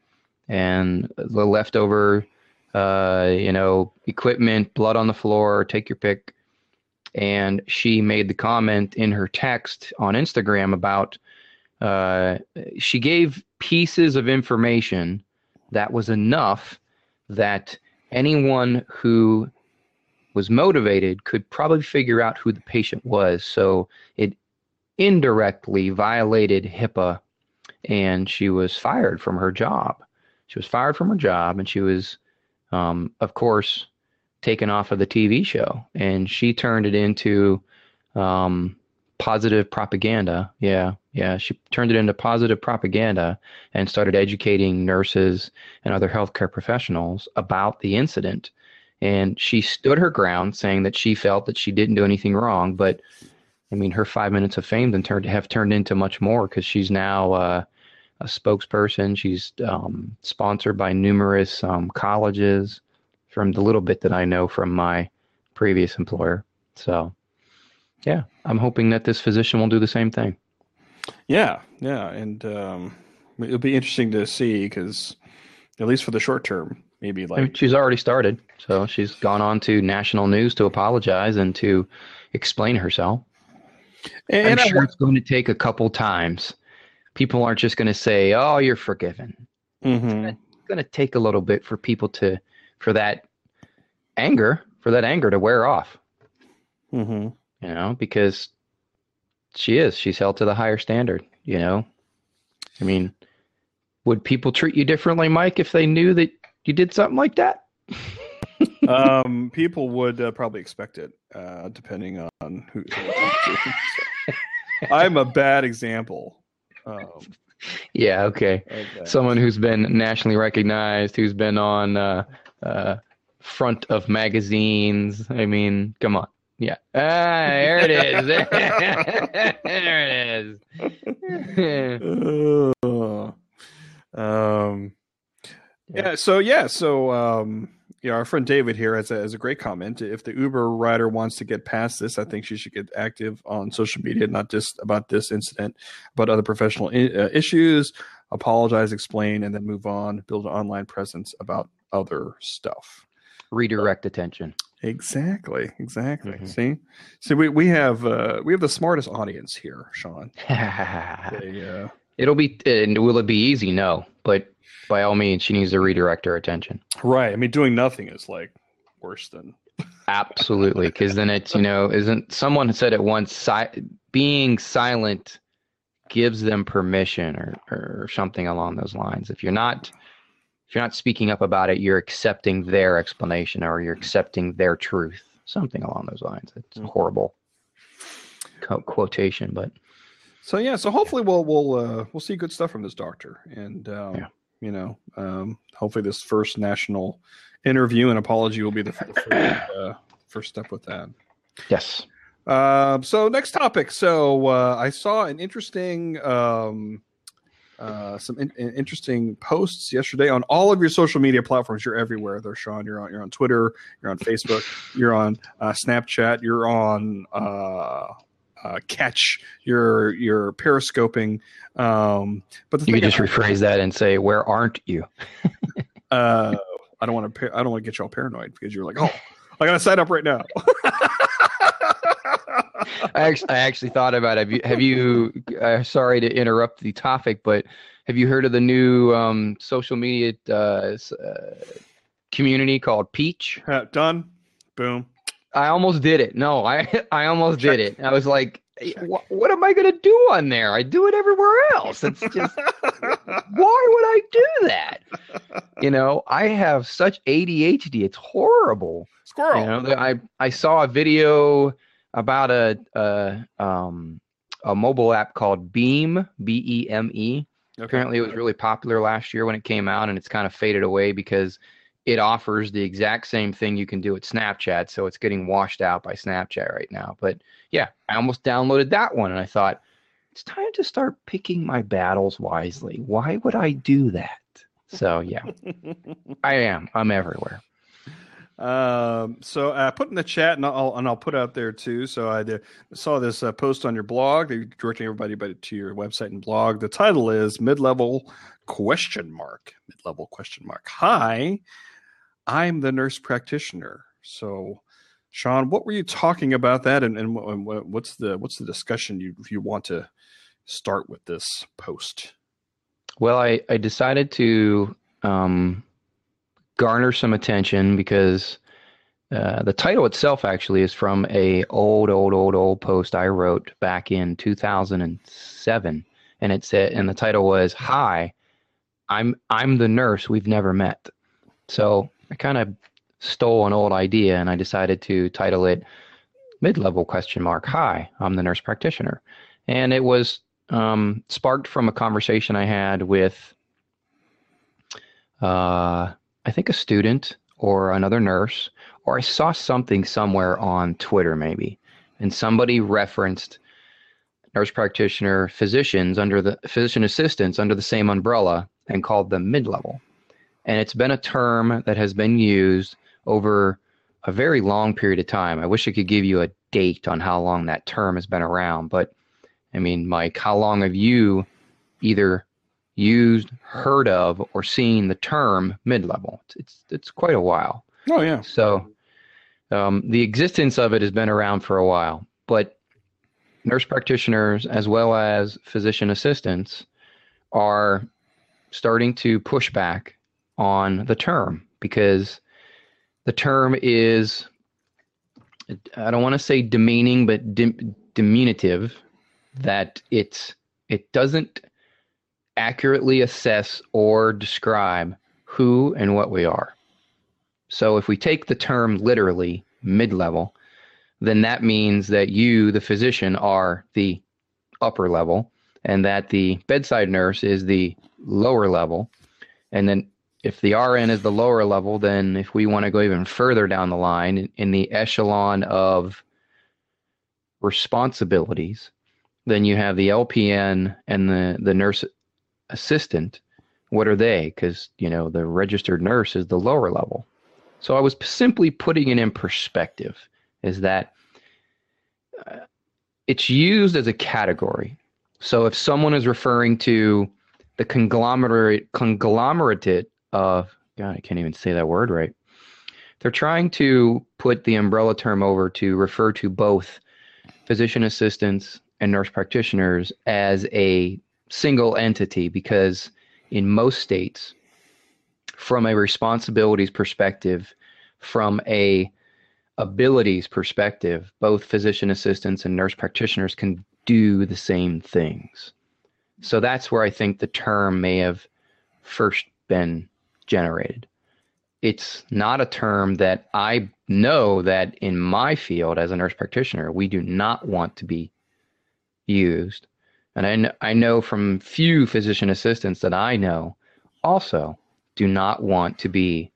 [0.48, 2.26] and the leftover
[2.78, 6.34] uh, you know, equipment, blood on the floor, take your pick.
[7.16, 11.18] And she made the comment in her text on Instagram about
[11.82, 12.38] uh,
[12.78, 15.24] she gave pieces of information
[15.72, 16.80] that was enough
[17.30, 17.78] that
[18.12, 19.50] anyone who
[20.36, 23.44] was motivated could probably figure out who the patient was.
[23.44, 24.34] So it
[24.98, 27.20] indirectly violated HIPAA
[27.86, 30.04] and she was fired from her job.
[30.48, 32.18] She was fired from her job and she was
[32.72, 33.88] um, of course,
[34.42, 37.62] taken off of the TV show, and she turned it into
[38.16, 38.76] um,
[39.18, 40.52] positive propaganda.
[40.60, 43.40] Yeah, yeah, she turned it into positive propaganda
[43.74, 45.52] and started educating nurses
[45.84, 48.52] and other healthcare professionals about the incident.
[49.02, 52.76] And she stood her ground, saying that she felt that she didn't do anything wrong.
[52.76, 53.02] But
[53.72, 56.66] I mean, her five minutes of fame then turned have turned into much more because
[56.66, 57.34] she's now.
[57.34, 57.64] Uh,
[58.20, 59.18] a spokesperson.
[59.18, 62.82] She's um, sponsored by numerous um, colleges
[63.30, 65.10] from the little bit that I know from my
[65.54, 66.44] previous employer.
[66.76, 67.14] So,
[68.04, 70.36] yeah, I'm hoping that this physician will do the same thing.
[71.28, 72.96] Yeah, yeah, and um,
[73.40, 75.16] it'll be interesting to see because
[75.80, 76.84] at least for the short term.
[77.00, 80.66] Maybe I like mean, she's already started, so she's gone on to national news to
[80.66, 81.88] apologize and to
[82.34, 83.22] explain herself.
[84.30, 86.54] And, I'm sure it's going to take a couple times.
[87.14, 89.36] People aren't just going to say, "Oh, you're forgiven."
[89.84, 90.30] Mhm.
[90.30, 92.38] It's going to take a little bit for people to,
[92.80, 93.26] for that
[94.18, 95.98] anger, for that anger to wear off.
[96.94, 97.34] Mhm.
[97.62, 98.50] You know, because
[99.56, 99.98] she is.
[99.98, 101.26] She's held to the higher standard.
[101.44, 101.86] You know,
[102.82, 103.14] I mean,
[104.06, 106.32] would people treat you differently, Mike, if they knew that
[106.66, 107.64] you did something like that?
[108.88, 112.84] um, people would uh, probably expect it, uh, depending on who.
[112.96, 114.34] who
[114.92, 116.38] I'm a bad example.
[116.86, 117.22] Um,
[117.94, 118.24] Yeah.
[118.26, 118.64] Okay.
[119.06, 122.24] someone who's been nationally recognized, who's been on uh,
[122.64, 122.98] uh,
[123.42, 125.26] front of magazines.
[125.30, 126.28] I mean, come on.
[126.60, 126.76] Yeah.
[126.96, 128.26] Ah, there it is.
[129.64, 130.02] there
[130.38, 130.60] it
[131.58, 133.34] is.
[134.14, 134.94] Um,
[135.94, 136.16] yeah.
[136.16, 136.66] So yeah.
[136.66, 137.70] So um,
[138.08, 140.02] yeah, our friend David here has a, has a great comment.
[140.02, 143.42] If the Uber rider wants to get past this, I think she should get active
[143.46, 145.76] on social media, not just about this incident,
[146.16, 147.92] but other professional I- uh, issues.
[148.32, 150.24] Apologize, explain, and then move on.
[150.28, 153.06] Build an online presence about other stuff.
[153.52, 154.54] Redirect attention.
[154.84, 155.72] Exactly.
[155.80, 156.34] Exactly.
[156.34, 156.48] Mhm.
[156.48, 156.76] See,
[157.22, 160.32] see, we, we have uh, we have the smartest audience here, Sean.
[160.50, 162.60] They, uh, It'll be.
[162.66, 163.72] And will it be easy?
[163.72, 164.06] No.
[164.24, 164.52] But
[164.90, 166.82] by all means, she needs to redirect her attention.
[167.04, 167.34] Right.
[167.34, 168.52] I mean, doing nothing is like
[169.02, 169.54] worse than.
[170.08, 175.40] Absolutely, because then it's you know isn't someone said it once si- being silent
[176.10, 179.30] gives them permission or or something along those lines.
[179.30, 179.92] If you're not
[180.70, 184.76] if you're not speaking up about it, you're accepting their explanation or you're accepting their
[184.76, 185.22] truth.
[185.46, 186.52] Something along those lines.
[186.56, 186.86] It's a Mhm.
[186.90, 187.36] horrible
[188.62, 189.72] co- quotation, but
[190.42, 190.76] So yeah.
[190.78, 194.28] So hopefully we'll we'll uh, we'll see good stuff from this doctor, and um, Yeah.
[194.62, 197.20] You know, um, hopefully this first national
[197.66, 199.94] interview and apology will be the, first, uh,
[200.28, 201.10] first step with that.
[201.70, 202.06] yes,
[202.48, 203.92] Um, so next topic.
[203.92, 207.02] So uh, I saw an interesting, um,
[207.78, 211.86] uh, some in, in- interesting posts yesterday on all of your social media platforms.
[211.86, 212.40] You're everywhere.
[212.42, 212.86] There, Sean.
[212.86, 213.12] You're on.
[213.12, 213.74] You're on Twitter.
[214.02, 214.64] You're on Facebook.
[214.98, 216.42] You're on uh, Snapchat.
[216.42, 217.26] You're on
[218.64, 219.40] uh, Katch.
[219.64, 221.40] You're you're periscoping.
[221.76, 225.06] Um, but the you thing could just I- rephrase that and say, "Where aren't you?"
[226.12, 226.56] uh,
[227.00, 227.50] I don't want to.
[227.54, 229.14] I don't want to get y'all paranoid because you're like, oh,
[229.60, 230.44] I gotta sign up right now.
[233.16, 234.42] I actually, I actually thought about it.
[234.42, 237.66] Have you, have you uh, sorry to interrupt the topic, but
[238.06, 240.98] have you heard of the new um, social media uh, uh,
[242.32, 243.62] community called Peach?
[243.68, 244.30] Uh, Done.
[244.76, 245.06] Boom.
[245.58, 246.36] I almost did it.
[246.36, 247.78] No, I I almost Check.
[247.78, 248.00] did it.
[248.00, 248.62] I was like,
[249.02, 250.74] what, what am I going to do on there?
[250.74, 252.04] I do it everywhere else.
[252.04, 254.98] It's just, why would I do that?
[255.82, 258.04] You know, I have such ADHD.
[258.04, 259.08] It's horrible.
[259.26, 259.62] Squirrel.
[259.62, 261.74] You know, I I saw a video
[262.14, 264.22] about a a um
[264.64, 267.46] a mobile app called Beme B E M E.
[267.80, 270.54] Apparently, it was really popular last year when it came out, and it's kind of
[270.54, 271.60] faded away because
[272.08, 274.90] it offers the exact same thing you can do at Snapchat.
[274.90, 277.18] So it's getting washed out by Snapchat right now.
[277.20, 277.42] But
[277.72, 279.82] yeah, I almost downloaded that one, and I thought
[280.32, 283.04] it's time to start picking my battles wisely.
[283.06, 284.40] Why would I do that?
[284.88, 285.44] So yeah,
[286.46, 286.88] I am.
[286.94, 287.62] I'm everywhere.
[288.58, 292.08] Um, so uh, put in the chat, and I'll and I'll put out there too.
[292.08, 292.62] So I did,
[292.94, 294.48] saw this uh, post on your blog.
[294.48, 296.80] They're directing everybody to your website and blog.
[296.80, 298.32] The title is mid level
[298.66, 300.88] question mark mid level question mark.
[300.88, 301.60] Hi,
[302.48, 304.06] I'm the nurse practitioner.
[304.24, 304.82] So,
[305.32, 308.58] Sean, what were you talking about that, and and, what- and what- what's the what's
[308.58, 310.10] the discussion you you want to
[310.66, 312.34] start with this post?
[313.20, 315.84] Well, I, I decided to um,
[316.78, 318.60] garner some attention because
[319.32, 323.72] uh, the title itself actually is from a old, old, old, old post I wrote
[323.80, 326.06] back in 2007,
[326.42, 328.34] and it said, and the title was "Hi,
[329.10, 331.10] I'm I'm the nurse we've never met."
[331.68, 332.74] So I kind of
[333.20, 335.84] stole an old idea, and I decided to title it
[336.62, 339.22] "Mid-level question mark Hi, I'm the nurse practitioner,"
[339.68, 343.54] and it was um, sparked from a conversation I had with,
[345.42, 346.12] uh,
[346.46, 348.70] I think, a student or another nurse,
[349.06, 351.80] or I saw something somewhere on Twitter, maybe,
[352.20, 353.60] and somebody referenced
[354.54, 360.02] nurse practitioner physicians under the physician assistants under the same umbrella and called them mid-level.
[360.68, 363.80] And it's been a term that has been used over
[364.26, 365.60] a very long period of time.
[365.60, 368.42] I wish I could give you a date on how long that term has been
[368.42, 369.14] around, but
[369.74, 371.46] I mean, Mike, how long have you
[372.02, 372.46] either
[372.98, 376.42] used, heard of, or seen the term mid-level.
[376.46, 377.86] It's it's, it's quite a while.
[378.10, 378.42] Oh yeah.
[378.42, 378.90] So
[379.72, 382.78] um, the existence of it has been around for a while, but
[383.64, 386.86] nurse practitioners as well as physician assistants
[387.54, 388.06] are
[388.72, 390.17] starting to push back
[390.58, 392.42] on the term because
[393.26, 394.48] the term is
[395.96, 398.96] I don't want to say demeaning, but dim- diminutive.
[399.56, 400.56] That it's
[400.88, 401.62] it doesn't
[402.58, 405.16] accurately assess or describe
[405.46, 406.76] who and what we are.
[407.70, 410.56] So if we take the term literally, mid level,
[411.20, 414.22] then that means that you, the physician, are the
[414.82, 415.52] upper level,
[415.84, 419.10] and that the bedside nurse is the lower level.
[419.72, 420.08] And then
[420.48, 423.68] if the RN is the lower level, then if we want to go even further
[423.68, 426.24] down the line in the echelon of
[427.60, 428.92] responsibilities,
[429.46, 432.06] then you have the LPN and the, the nurse
[432.70, 433.42] assistant.
[433.90, 434.54] What are they?
[434.56, 437.28] Because, you know, the registered nurse is the lower level.
[437.82, 440.18] So I was simply putting it in perspective
[440.64, 441.12] is that
[442.46, 442.60] uh,
[443.28, 444.98] it's used as a category.
[445.42, 447.30] So if someone is referring to
[447.76, 452.34] the conglomerate conglomerate of God, I can't even say that word right.
[453.20, 457.00] They're trying to put the umbrella term over to refer to both
[457.66, 463.12] physician assistants and nurse practitioners as a single entity because
[463.52, 464.54] in most states
[465.56, 467.74] from a responsibilities perspective
[468.20, 469.12] from a
[469.78, 475.72] abilities perspective both physician assistants and nurse practitioners can do the same things
[476.42, 478.46] so that's where i think the term may have
[479.02, 480.08] first been
[480.48, 481.08] generated
[481.82, 486.92] it's not a term that i know that in my field as a nurse practitioner
[486.92, 488.32] we do not want to be
[489.28, 489.88] used
[490.38, 493.76] and I, kn- I know from few physician assistants that I know
[494.24, 494.78] also
[495.16, 496.52] do not want to be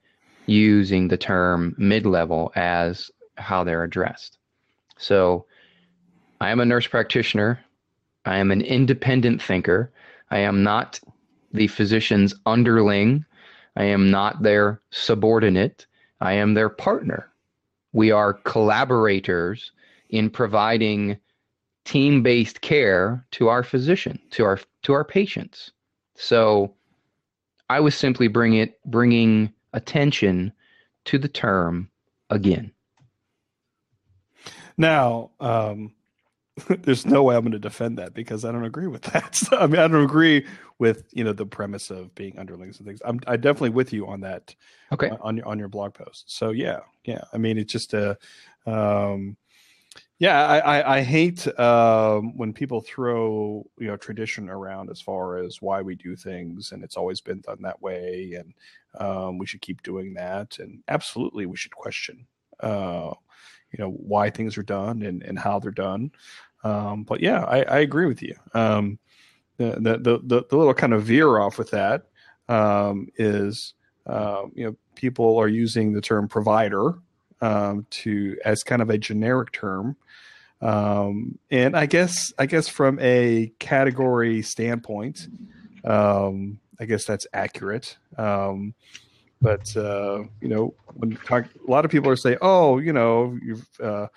[0.46, 4.38] using the term mid level as how they're addressed.
[5.00, 5.48] So
[6.40, 7.60] I am a nurse practitioner.
[8.26, 9.92] I am an independent thinker.
[10.30, 11.00] I am not
[11.52, 13.26] the physician's underling.
[13.76, 15.86] I am not their subordinate.
[16.20, 17.32] I am their partner.
[17.94, 19.72] We are collaborators
[20.10, 21.18] in providing
[21.86, 25.72] team-based care to our physician, to our to our patients.
[26.16, 26.74] So
[27.70, 30.52] I was simply bring it, bringing attention
[31.06, 31.90] to the term
[32.30, 32.72] again.
[34.78, 35.94] Now, um,
[36.82, 39.36] there's no way I'm going to defend that because I don't agree with that.
[39.42, 40.46] So, I mean, I don't agree
[40.80, 43.02] with you know the premise of being underlings and things.
[43.06, 44.56] I'm I definitely with you on that.
[44.92, 45.10] Okay.
[45.22, 46.26] On your on your blog post.
[46.28, 47.22] So yeah, yeah.
[47.34, 48.18] I mean, it's just a.
[48.66, 49.38] Um,
[50.22, 55.38] yeah, I, I, I hate um, when people throw you know tradition around as far
[55.38, 58.54] as why we do things, and it's always been done that way, and
[59.04, 62.28] um, we should keep doing that, and absolutely we should question,
[62.60, 63.12] uh,
[63.72, 66.12] you know, why things are done and, and how they're done.
[66.64, 68.36] Um, but yeah, I, I agree with you.
[68.54, 69.00] Um,
[69.58, 72.06] the, the, the the little kind of veer off with that
[72.50, 73.74] um, is
[74.08, 76.96] uh, you know people are using the term provider
[77.42, 79.96] um, to as kind of a generic term.
[80.62, 85.28] Um, and I guess I guess from a category standpoint,
[86.80, 87.98] I guess that's accurate.
[88.18, 88.74] Um,
[89.42, 93.38] but uh, you know, when talk, a lot of people are saying, "Oh, you know,
[93.44, 94.08] you uh,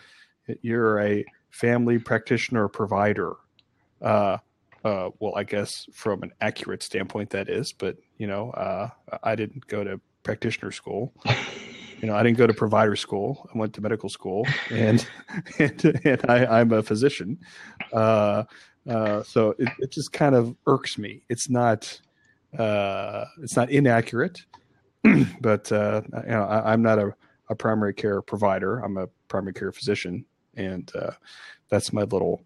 [0.63, 3.35] you're a family practitioner provider."
[4.03, 4.39] Uh,
[4.85, 7.73] uh, well, I guess from an accurate standpoint, that is.
[7.73, 8.91] But you know, uh,
[9.23, 11.15] I didn't go to practitioner school.
[12.01, 13.49] you know, I didn't go to provider school.
[13.55, 15.07] I went to medical school, and
[15.59, 17.39] and, and I, am a physician.
[17.93, 18.45] Uh,
[18.89, 21.23] uh, so it, it just kind of irks me.
[21.31, 21.99] It's not
[22.59, 24.45] uh, it's not inaccurate,
[25.41, 27.15] but uh, you know, I, am not a,
[27.49, 28.79] a primary care provider.
[28.79, 30.25] I'm a primary care physician,
[30.57, 31.13] and uh,
[31.69, 32.43] that's my little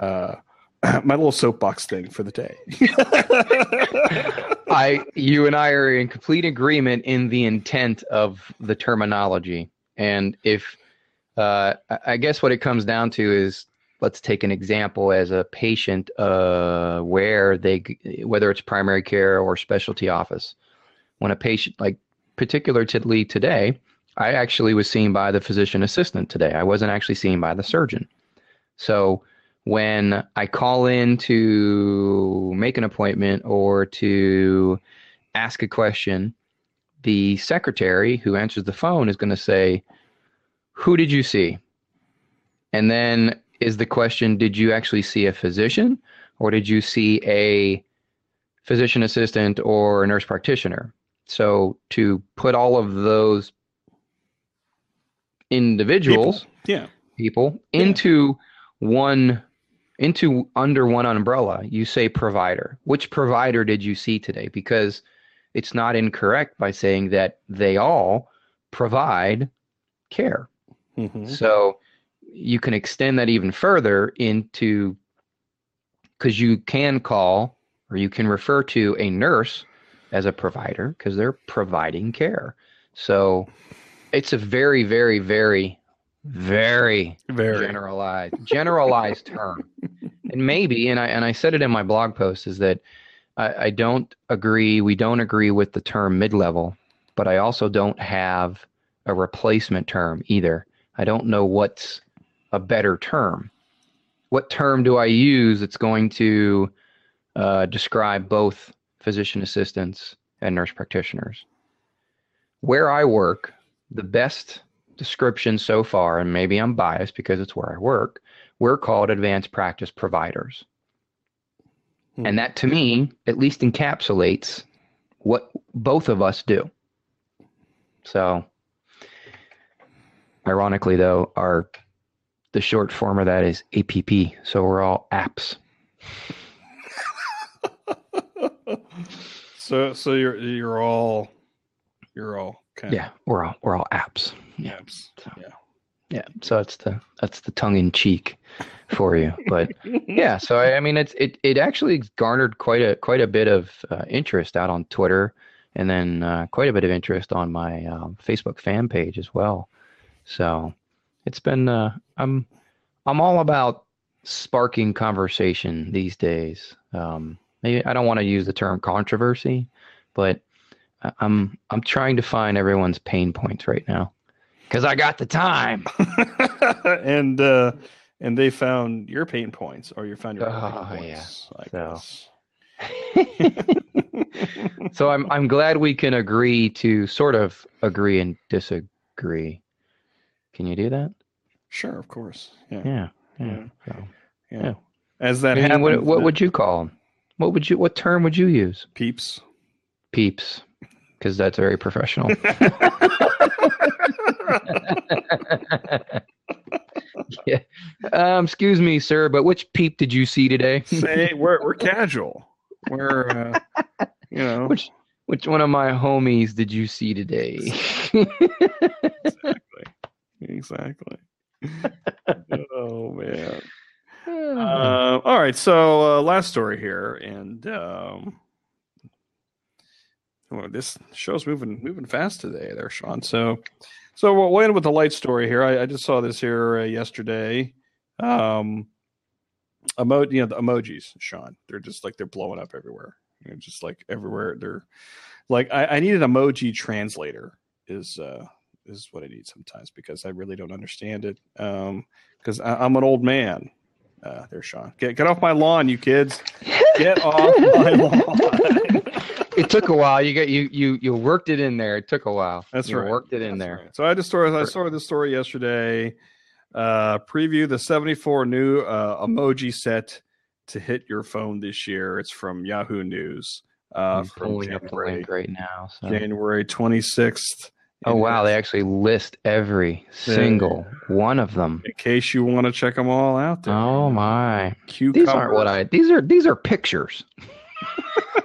[0.00, 0.36] uh,
[1.04, 2.56] my little soapbox thing for the day.
[4.70, 10.36] I, you and I are in complete agreement in the intent of the terminology, and
[10.42, 10.76] if
[11.36, 11.74] uh,
[12.06, 13.66] I guess what it comes down to is
[14.00, 17.84] let's take an example as a patient uh, where they
[18.24, 20.56] whether it's primary care or specialty office
[21.22, 21.96] when a patient like
[22.36, 23.78] particularly today
[24.16, 27.62] i actually was seen by the physician assistant today i wasn't actually seen by the
[27.62, 28.06] surgeon
[28.76, 29.22] so
[29.64, 34.80] when I call in to make an appointment or to
[35.36, 36.34] ask a question,
[37.04, 39.84] the secretary who answers the phone is going to say,
[40.72, 41.58] Who did you see?
[42.72, 45.96] And then is the question, Did you actually see a physician
[46.40, 47.84] or did you see a
[48.62, 50.94] physician assistant or a nurse practitioner.
[51.32, 53.52] So to put all of those
[55.50, 56.54] individuals, People.
[56.66, 56.86] Yeah.
[57.16, 57.80] people, Yeah.
[57.80, 58.38] into
[58.80, 59.42] one
[59.98, 62.78] into under one umbrella, you say provider.
[62.84, 64.48] Which provider did you see today?
[64.48, 65.02] Because
[65.54, 68.28] it's not incorrect by saying that they all
[68.70, 69.48] provide
[70.10, 70.48] care.
[70.98, 71.28] Mhm.
[71.28, 71.78] So
[72.32, 74.96] you can extend that even further into
[76.18, 77.56] because you can call
[77.90, 79.64] or you can refer to a nurse
[80.12, 82.54] as a provider because they're providing care.
[82.94, 83.48] So
[84.12, 85.78] it's a very, very, very,
[86.24, 87.66] very Very.
[87.66, 89.68] generalized generalized term.
[90.30, 92.78] And maybe, and I and I said it in my blog post, is that
[93.36, 94.80] I, I don't agree.
[94.80, 96.76] We don't agree with the term mid level,
[97.16, 98.64] but I also don't have
[99.06, 100.64] a replacement term either.
[100.96, 102.00] I don't know what's
[102.52, 103.50] a better term.
[104.28, 106.70] What term do I use that's going to
[107.34, 111.44] uh, describe both physician assistants and nurse practitioners?
[112.60, 113.52] Where I work,
[113.90, 114.62] the best
[114.96, 118.20] description so far, and maybe I'm biased because it's where I work,
[118.58, 120.64] we're called advanced practice providers.
[122.16, 122.26] Hmm.
[122.26, 124.64] And that to me at least encapsulates
[125.18, 126.70] what both of us do.
[128.04, 128.44] So,
[130.46, 131.68] ironically, though, our
[132.52, 134.34] the short form of that is APP.
[134.44, 135.56] So we're all apps.
[139.58, 141.30] so so you're you're all
[142.14, 144.32] you're all kind Yeah, we're all we're all apps.
[144.56, 144.78] Yeah.
[144.78, 145.10] apps.
[145.22, 145.48] So- Yeah.
[146.10, 148.36] Yeah, so that's the that's the tongue in cheek
[148.90, 149.32] for you.
[149.46, 149.72] But
[150.06, 153.48] yeah, so I, I mean, it's it it actually garnered quite a quite a bit
[153.48, 155.32] of uh, interest out on Twitter,
[155.74, 159.32] and then uh, quite a bit of interest on my um, Facebook fan page as
[159.32, 159.70] well.
[160.26, 160.74] So
[161.24, 162.44] it's been uh, I'm
[163.06, 163.84] I'm all about
[164.22, 166.76] sparking conversation these days.
[166.92, 169.66] Um, maybe I don't want to use the term controversy,
[170.14, 170.40] but
[171.02, 174.12] I- I'm I'm trying to find everyone's pain points right now
[174.68, 175.84] because I got the time.
[176.84, 177.72] and uh
[178.20, 181.16] and they found your pain points or you found your Oh, pain yeah.
[181.16, 181.48] points.
[181.56, 182.02] I So.
[184.92, 189.62] So I'm I'm glad we can agree to sort of agree and disagree.
[190.52, 191.12] Can you do that?
[191.70, 192.50] sure, of course.
[192.70, 192.82] Yeah.
[192.84, 193.08] Yeah.
[193.38, 193.46] Yeah.
[193.46, 193.66] Yeah.
[193.86, 194.08] So,
[194.50, 194.62] Yeah.
[194.62, 194.74] Yeah.
[195.20, 196.92] As that I mean, happens, what what uh, would you call 'em?
[197.42, 198.86] What would you what term would you use?
[198.94, 199.40] peeps?
[200.12, 200.62] Peeps,
[201.18, 202.28] because that's very professional.
[207.44, 207.58] yeah.
[208.12, 210.84] Um, excuse me, sir, but which peep did you see today?
[210.86, 212.46] Say we're we're casual.
[212.88, 213.58] We're uh,
[214.30, 214.90] you know Which
[215.26, 217.58] which one of my homies did you see today?
[220.40, 221.16] exactly.
[222.72, 223.60] oh man.
[225.42, 228.38] All right, so uh, last story here, and um,
[230.52, 233.20] well, this show's moving moving fast today, there, Sean.
[233.22, 233.58] So,
[234.14, 235.64] so we'll end with the light story here.
[235.64, 237.74] I, I just saw this here uh, yesterday.
[238.20, 238.86] Um,
[240.00, 241.56] emo- you know, the emojis, Sean.
[241.68, 243.16] They're just like they're blowing up everywhere.
[243.44, 244.54] You know, just like everywhere.
[244.56, 244.86] They're
[245.48, 247.58] like I, I need an emoji translator.
[247.88, 248.46] Is uh,
[248.86, 251.40] is what I need sometimes because I really don't understand it.
[251.58, 252.06] Um,
[252.38, 253.72] because I'm an old man.
[254.22, 254.92] Uh, there, Sean.
[254.98, 256.40] Get get off my lawn, you kids.
[256.98, 258.22] Get off my lawn.
[259.56, 260.22] it took a while.
[260.22, 261.96] You got you you you worked it in there.
[261.96, 262.64] It took a while.
[262.72, 263.10] That's you right.
[263.10, 263.76] Worked it in That's there.
[263.78, 263.96] right.
[263.96, 266.14] So I just saw I saw this story yesterday.
[266.74, 270.22] Uh, preview the 74 new uh, emoji set
[270.68, 272.18] to hit your phone this year.
[272.18, 273.62] It's from Yahoo News.
[273.94, 275.88] Uh, I'm from pulling up the January, link right now.
[276.00, 276.08] So.
[276.08, 277.70] January 26th.
[278.04, 281.82] Oh wow, they actually list every single one of them.
[281.84, 283.62] In case you want to check them all out.
[283.62, 283.74] There.
[283.74, 284.74] Oh my.
[284.86, 285.18] Cucumber.
[285.20, 287.24] These aren't what I these are these are pictures.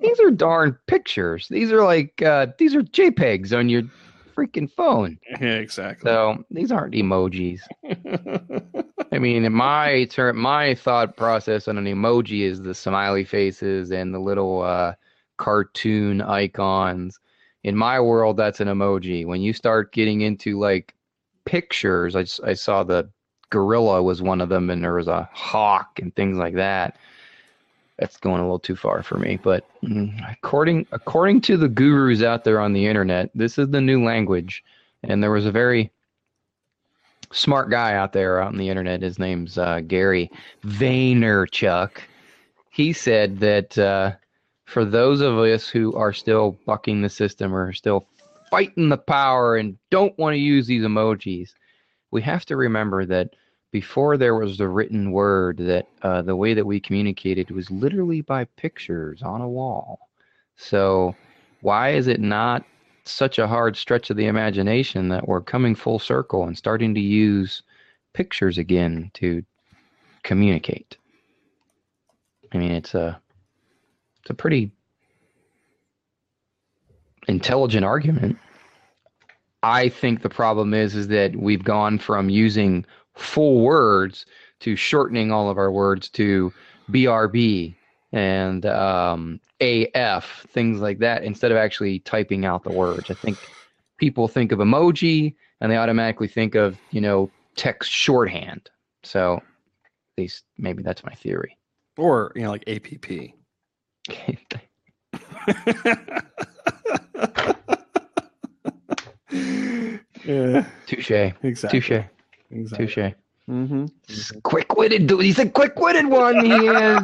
[0.00, 1.48] these are darn pictures.
[1.48, 3.82] These are like uh these are JPEGs on your
[4.38, 5.18] freaking phone.
[5.40, 6.08] Yeah, exactly.
[6.08, 7.60] So these aren't emojis.
[9.12, 14.14] I mean, my term, my thought process on an emoji is the smiley faces and
[14.14, 14.94] the little uh,
[15.36, 17.18] cartoon icons.
[17.68, 19.26] In my world, that's an emoji.
[19.26, 20.94] When you start getting into like
[21.44, 23.10] pictures, I saw the
[23.50, 26.96] gorilla was one of them, and there was a hawk and things like that.
[27.98, 29.38] That's going a little too far for me.
[29.42, 33.82] But mm, according according to the gurus out there on the internet, this is the
[33.82, 34.64] new language.
[35.02, 35.90] And there was a very
[37.32, 39.02] smart guy out there out on the internet.
[39.02, 40.30] His name's uh, Gary
[40.64, 41.98] Vaynerchuk.
[42.70, 44.12] He said that uh,
[44.68, 48.06] for those of us who are still bucking the system or still
[48.50, 51.54] fighting the power and don't want to use these emojis,
[52.10, 53.30] we have to remember that
[53.72, 58.20] before there was the written word, that uh, the way that we communicated was literally
[58.20, 60.00] by pictures on a wall.
[60.56, 61.16] So,
[61.62, 62.62] why is it not
[63.04, 67.00] such a hard stretch of the imagination that we're coming full circle and starting to
[67.00, 67.62] use
[68.12, 69.42] pictures again to
[70.24, 70.98] communicate?
[72.52, 73.18] I mean, it's a
[74.28, 74.70] it's a pretty
[77.28, 78.36] intelligent argument.
[79.62, 84.26] I think the problem is is that we've gone from using full words
[84.60, 86.52] to shortening all of our words to
[86.90, 87.74] BRB
[88.12, 93.10] and um, AF, things like that, instead of actually typing out the words.
[93.10, 93.38] I think
[93.96, 98.68] people think of emoji and they automatically think of, you know, text shorthand.
[99.04, 101.56] So at least maybe that's my theory.
[101.96, 103.37] Or, you know, like APP.
[110.24, 110.66] Yeah.
[110.86, 111.10] Touche.
[111.42, 111.80] Exactly.
[111.80, 112.04] Touche.
[112.50, 112.86] Exactly.
[112.86, 113.14] Touche.
[113.48, 114.38] Mm-hmm.
[114.42, 115.24] Quick-witted dude.
[115.24, 116.44] He's a quick-witted one.
[116.44, 117.00] He is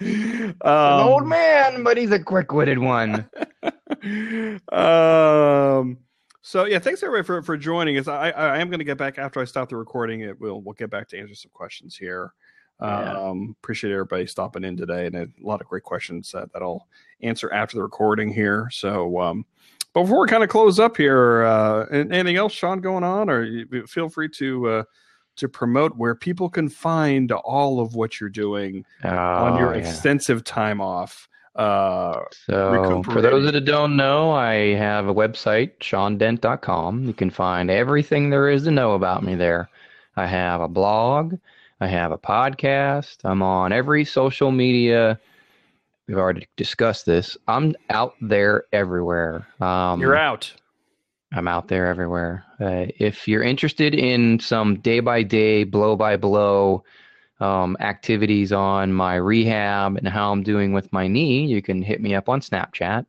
[0.00, 3.26] an old um, man, but he's a quick-witted one.
[4.72, 5.98] um,
[6.42, 8.08] so yeah, thanks everybody for, for joining us.
[8.08, 10.20] I, I am going to get back after I stop the recording.
[10.20, 12.34] It will we'll get back to answer some questions here.
[12.80, 13.18] Yeah.
[13.18, 16.86] Um, appreciate everybody stopping in today, and a lot of great questions uh, that I'll
[17.22, 18.68] answer after the recording here.
[18.70, 19.46] So, um,
[19.94, 23.44] but before we kind of close up here, uh, anything else, Sean, going on, or
[23.44, 24.82] you, feel free to uh,
[25.36, 29.78] to promote where people can find all of what you're doing on your Oh, yeah.
[29.78, 31.28] extensive time off.
[31.56, 37.04] Uh, So, for those that don't know, I have a website, SeanDent.com.
[37.04, 39.68] You can find everything there is to know about me there.
[40.16, 41.34] I have a blog,
[41.80, 45.18] I have a podcast, I'm on every social media.
[46.06, 47.36] We've already discussed this.
[47.48, 49.46] I'm out there everywhere.
[49.60, 50.52] Um, you're out.
[51.32, 52.44] I'm out there everywhere.
[52.60, 56.84] Uh, if you're interested in some day by day, blow by blow
[57.40, 62.00] um, activities on my rehab and how I'm doing with my knee, you can hit
[62.00, 63.04] me up on Snapchat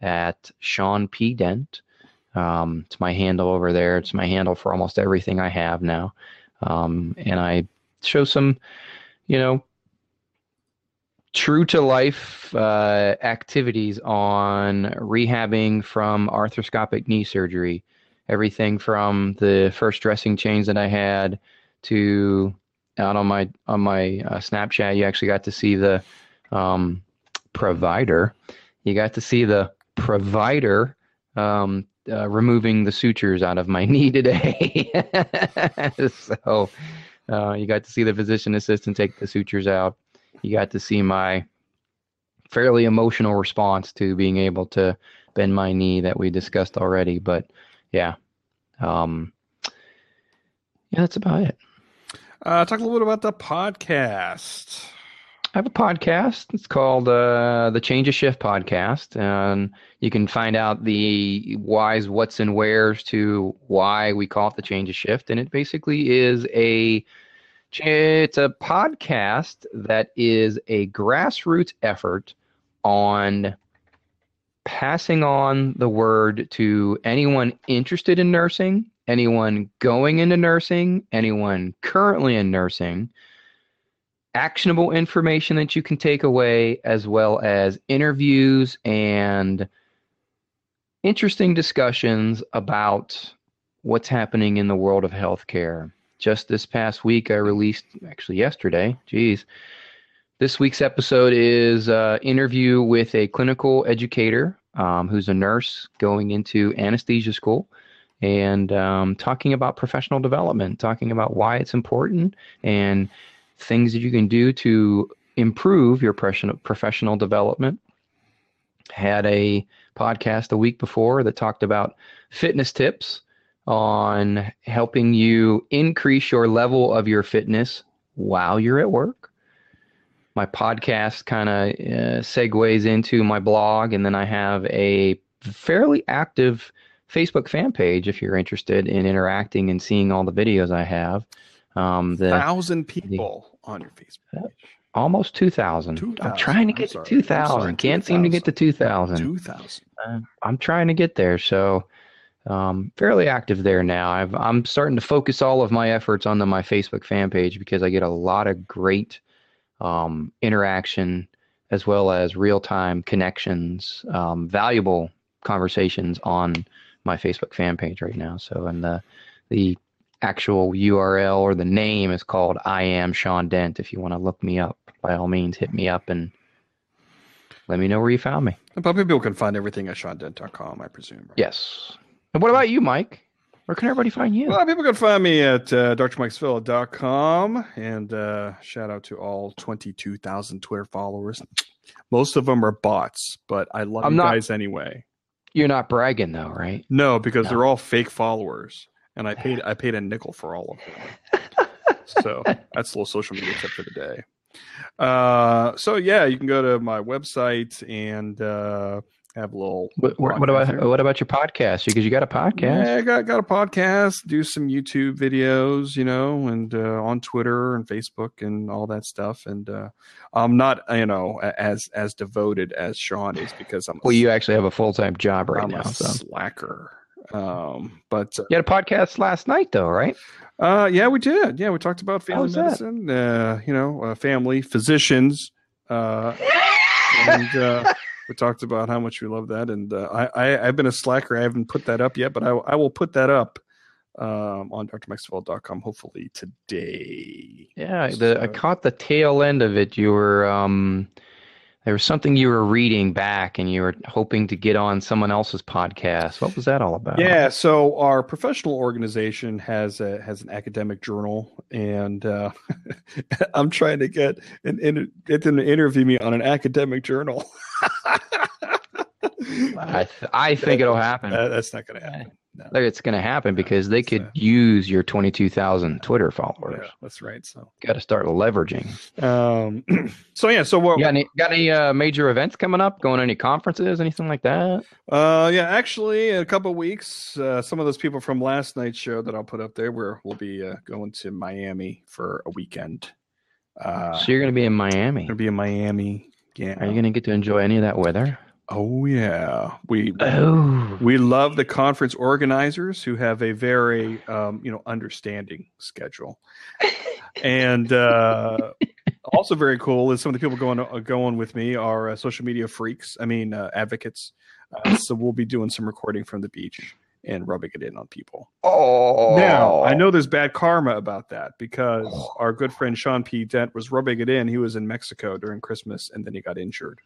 [0.00, 1.34] at Sean P.
[1.34, 1.80] Dent.
[2.34, 3.96] Um, it's my handle over there.
[3.96, 6.14] It's my handle for almost everything I have now.
[6.62, 7.66] Um, and I
[8.06, 8.58] show some,
[9.26, 9.62] you know,
[11.34, 17.84] true to life uh, activities on rehabbing from arthroscopic knee surgery.
[18.28, 21.38] Everything from the first dressing change that I had
[21.82, 22.54] to
[22.98, 26.02] out on my on my uh, Snapchat, you actually got to see the
[26.50, 27.02] um,
[27.52, 28.34] provider.
[28.84, 30.96] You got to see the provider
[31.36, 34.90] um, uh, removing the sutures out of my knee today.
[36.10, 36.70] so
[37.30, 39.96] uh, you got to see the physician assistant take the sutures out.
[40.42, 41.44] You got to see my
[42.50, 44.96] fairly emotional response to being able to
[45.34, 47.18] bend my knee that we discussed already.
[47.18, 47.50] But
[47.92, 48.14] yeah,
[48.80, 49.32] um,
[50.90, 51.58] yeah, that's about it.
[52.44, 54.86] Uh, talk a little bit about the podcast.
[55.54, 56.52] I have a podcast.
[56.52, 59.70] It's called uh, the Change of Shift podcast, and
[60.00, 64.62] you can find out the whys, what's, and wheres to why we call it the
[64.62, 65.30] Change of Shift.
[65.30, 67.04] And it basically is a
[67.78, 72.34] it's a podcast that is a grassroots effort
[72.84, 73.54] on
[74.64, 82.36] passing on the word to anyone interested in nursing, anyone going into nursing, anyone currently
[82.36, 83.10] in nursing
[84.36, 89.66] actionable information that you can take away, as well as interviews and
[91.02, 93.32] interesting discussions about
[93.82, 95.90] what's happening in the world of healthcare.
[96.18, 99.46] Just this past week, I released, actually yesterday, geez.
[100.38, 106.30] This week's episode is uh, interview with a clinical educator um, who's a nurse going
[106.30, 107.68] into anesthesia school
[108.20, 113.08] and um, talking about professional development, talking about why it's important and
[113.58, 117.78] things that you can do to improve your professional development.
[118.92, 121.96] Had a podcast a week before that talked about
[122.30, 123.22] fitness tips
[123.66, 127.82] on helping you increase your level of your fitness
[128.14, 129.30] while you're at work.
[130.34, 136.04] My podcast kind of uh, segues into my blog, and then I have a fairly
[136.08, 136.70] active
[137.10, 141.24] Facebook fan page if you're interested in interacting and seeing all the videos I have.
[141.76, 144.52] Um, the Thousand people on your Facebook page.
[144.94, 145.96] almost 2,000.
[145.96, 146.30] 2,000.
[146.32, 147.76] I'm trying to get to 2,000.
[147.76, 149.16] Can't seem to get to 2,000.
[149.16, 149.84] Two thousand.
[150.06, 151.38] Uh, I'm trying to get there.
[151.38, 151.84] So,
[152.46, 154.10] um, fairly active there now.
[154.10, 157.82] I've, I'm starting to focus all of my efforts onto my Facebook fan page because
[157.82, 159.20] I get a lot of great
[159.80, 161.28] um, interaction
[161.72, 165.10] as well as real time connections, um, valuable
[165.44, 166.64] conversations on
[167.04, 168.36] my Facebook fan page right now.
[168.36, 169.02] So, and the
[169.48, 169.76] the
[170.22, 173.78] actual URL or the name is called I am Sean Dent.
[173.80, 176.32] If you want to look me up, by all means, hit me up and
[177.68, 178.56] let me know where you found me.
[178.74, 181.26] And probably people can find everything at seandent.com, I presume.
[181.28, 181.38] Right?
[181.38, 181.92] Yes.
[182.34, 183.22] And what about you, Mike?
[183.66, 184.48] Where can everybody find you?
[184.50, 187.64] Well, people can find me at uh, drmikesevilla.com.
[187.74, 191.42] And uh, shout out to all 22,000 Twitter followers.
[192.12, 195.04] Most of them are bots, but I love I'm you not- guys anyway.
[195.52, 196.84] You're not bragging though, right?
[196.90, 197.48] No, because No.
[197.50, 201.68] they're all fake followers, and I paid I paid a nickel for all of them.
[202.22, 202.42] so
[202.74, 204.22] that's a little social media tip for the day.
[204.98, 209.00] Uh, so yeah, you can go to my website and uh,
[209.34, 209.90] have a little.
[209.96, 210.88] What, what, about there.
[210.88, 211.84] what about your podcast?
[211.84, 212.84] Because you got a podcast.
[212.84, 217.20] Yeah, I got got a podcast, do some YouTube videos, you know, and uh, on
[217.20, 219.44] Twitter and Facebook and all that stuff.
[219.46, 219.90] And uh,
[220.32, 224.30] I'm not, you know, as as devoted as Sean is because I'm a, Well, you
[224.30, 225.80] actually have a full time job right I'm now.
[225.80, 226.92] a So slacker.
[227.32, 230.16] Um, but uh, you had a podcast last night, though, right?
[230.58, 231.58] Uh, yeah, we did.
[231.58, 233.08] Yeah, we talked about family medicine.
[233.10, 235.52] Uh, you know, uh, family physicians.
[235.90, 236.34] Uh,
[237.28, 237.92] and uh,
[238.28, 239.70] we talked about how much we love that.
[239.70, 241.36] And uh, I, I, I've been a slacker.
[241.36, 243.58] I haven't put that up yet, but I, I will put that up
[244.18, 247.68] um, on drmikesevilla.com hopefully today.
[247.76, 249.96] Yeah, the, I caught the tail end of it.
[249.96, 251.08] You were um,
[251.86, 255.30] there was something you were reading back, and you were hoping to get on someone
[255.30, 256.40] else's podcast.
[256.40, 257.20] What was that all about?
[257.20, 262.50] Yeah, so our professional organization has a has an academic journal, and uh,
[263.54, 267.48] I'm trying to get an inter- get them to interview me on an academic journal.
[269.78, 271.32] I th- I think it'll happen.
[271.32, 272.32] Uh, that's not going to happen.
[272.56, 272.64] No.
[272.72, 276.30] Like, It's going to happen because they could So- use your twenty two thousand Twitter
[276.30, 276.80] followers.
[276.82, 277.44] Yeah, that's right.
[277.44, 278.86] So, Got to start leveraging.
[279.22, 279.84] um,
[280.34, 280.62] so yeah.
[280.62, 280.98] So what?
[280.98, 283.00] You got any got any uh, major events coming up?
[283.00, 284.00] Going to any conferences?
[284.00, 284.84] Anything like that?
[285.10, 285.68] Uh, yeah.
[285.68, 289.22] Actually, in a couple of weeks, uh, some of those people from last night's show
[289.22, 293.10] that I'll put up there, where we'll be uh, going to Miami for a weekend.
[293.80, 295.24] Uh, so you're going to be in Miami.
[295.24, 296.30] gonna be in Miami.
[296.56, 296.78] Yeah.
[296.80, 298.38] Are you going to get to enjoy any of that weather?
[298.68, 299.76] Oh yeah.
[299.86, 305.66] We Oh, we love the conference organizers who have a very um, you know understanding
[305.78, 306.40] schedule,
[307.42, 308.72] and uh,
[309.24, 312.16] also very cool is some of the people going uh, going with me are uh,
[312.16, 313.16] social media freaks.
[313.20, 314.32] I mean uh, advocates.
[314.74, 318.06] Uh, so we'll be doing some recording from the beach and rubbing it in on
[318.08, 318.50] people.
[318.64, 319.36] oh.
[319.36, 322.06] Now I know there's bad karma about that because
[322.36, 323.44] our good friend Sean P.
[323.44, 324.48] Dent was rubbing it in.
[324.48, 327.00] He was in Mexico during Christmas and then he got injured.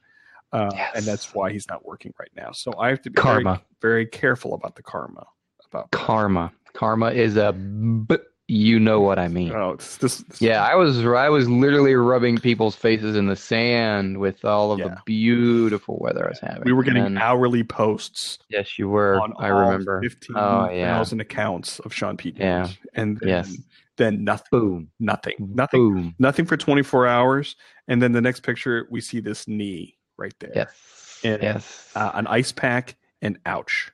[0.52, 0.92] Uh, Yes.
[0.96, 2.50] And that's why he's not working right now.
[2.52, 3.62] So I have to be very, Karma.
[3.80, 5.26] very careful about the karma.
[5.70, 6.52] About karma.
[6.74, 7.52] Karma is a.
[7.52, 8.16] B-
[8.52, 9.52] you know what I mean.
[9.52, 13.36] oh, it's this, this- Yeah, I was I was literally rubbing people's faces in the
[13.36, 14.88] sand with all of Yeah.
[14.88, 16.62] the beautiful weather I was having.
[16.64, 19.20] we were getting And- hourly posts yes, you were.
[19.20, 20.00] on I remember.
[20.02, 21.22] 15,000 Oh, yeah.
[21.22, 22.34] accounts of Sean P.
[22.36, 22.66] Yeah.
[22.94, 23.56] And then, Yes.
[23.98, 24.88] then nothing, Boom.
[24.98, 26.14] nothing, nothing, Boom.
[26.18, 27.54] nothing for 24 hours.
[27.86, 30.52] And then the next picture, we see this knee right there.
[30.54, 31.20] Yes.
[31.24, 31.90] And, yes.
[31.94, 33.90] uh, an ice pack, and ouch.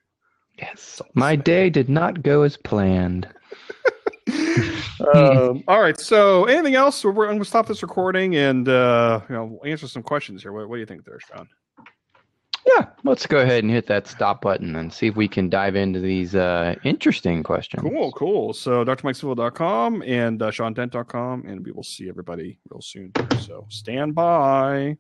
[0.58, 1.00] yes.
[1.14, 3.28] My day did not go as planned.
[5.14, 5.98] um, all right.
[5.98, 7.04] So, anything else?
[7.04, 10.52] We're, we're going to stop this recording and uh, you know answer some questions here.
[10.52, 11.48] What, what do you think, there, Sean?
[12.66, 15.76] Yeah, let's go ahead and hit that stop button and see if we can dive
[15.76, 17.82] into these uh, interesting questions.
[17.82, 18.52] Cool, cool.
[18.52, 23.12] So, drmikesevilla.com and uh, SeanDent.com, and we will see everybody real soon.
[23.40, 24.96] So, stand by.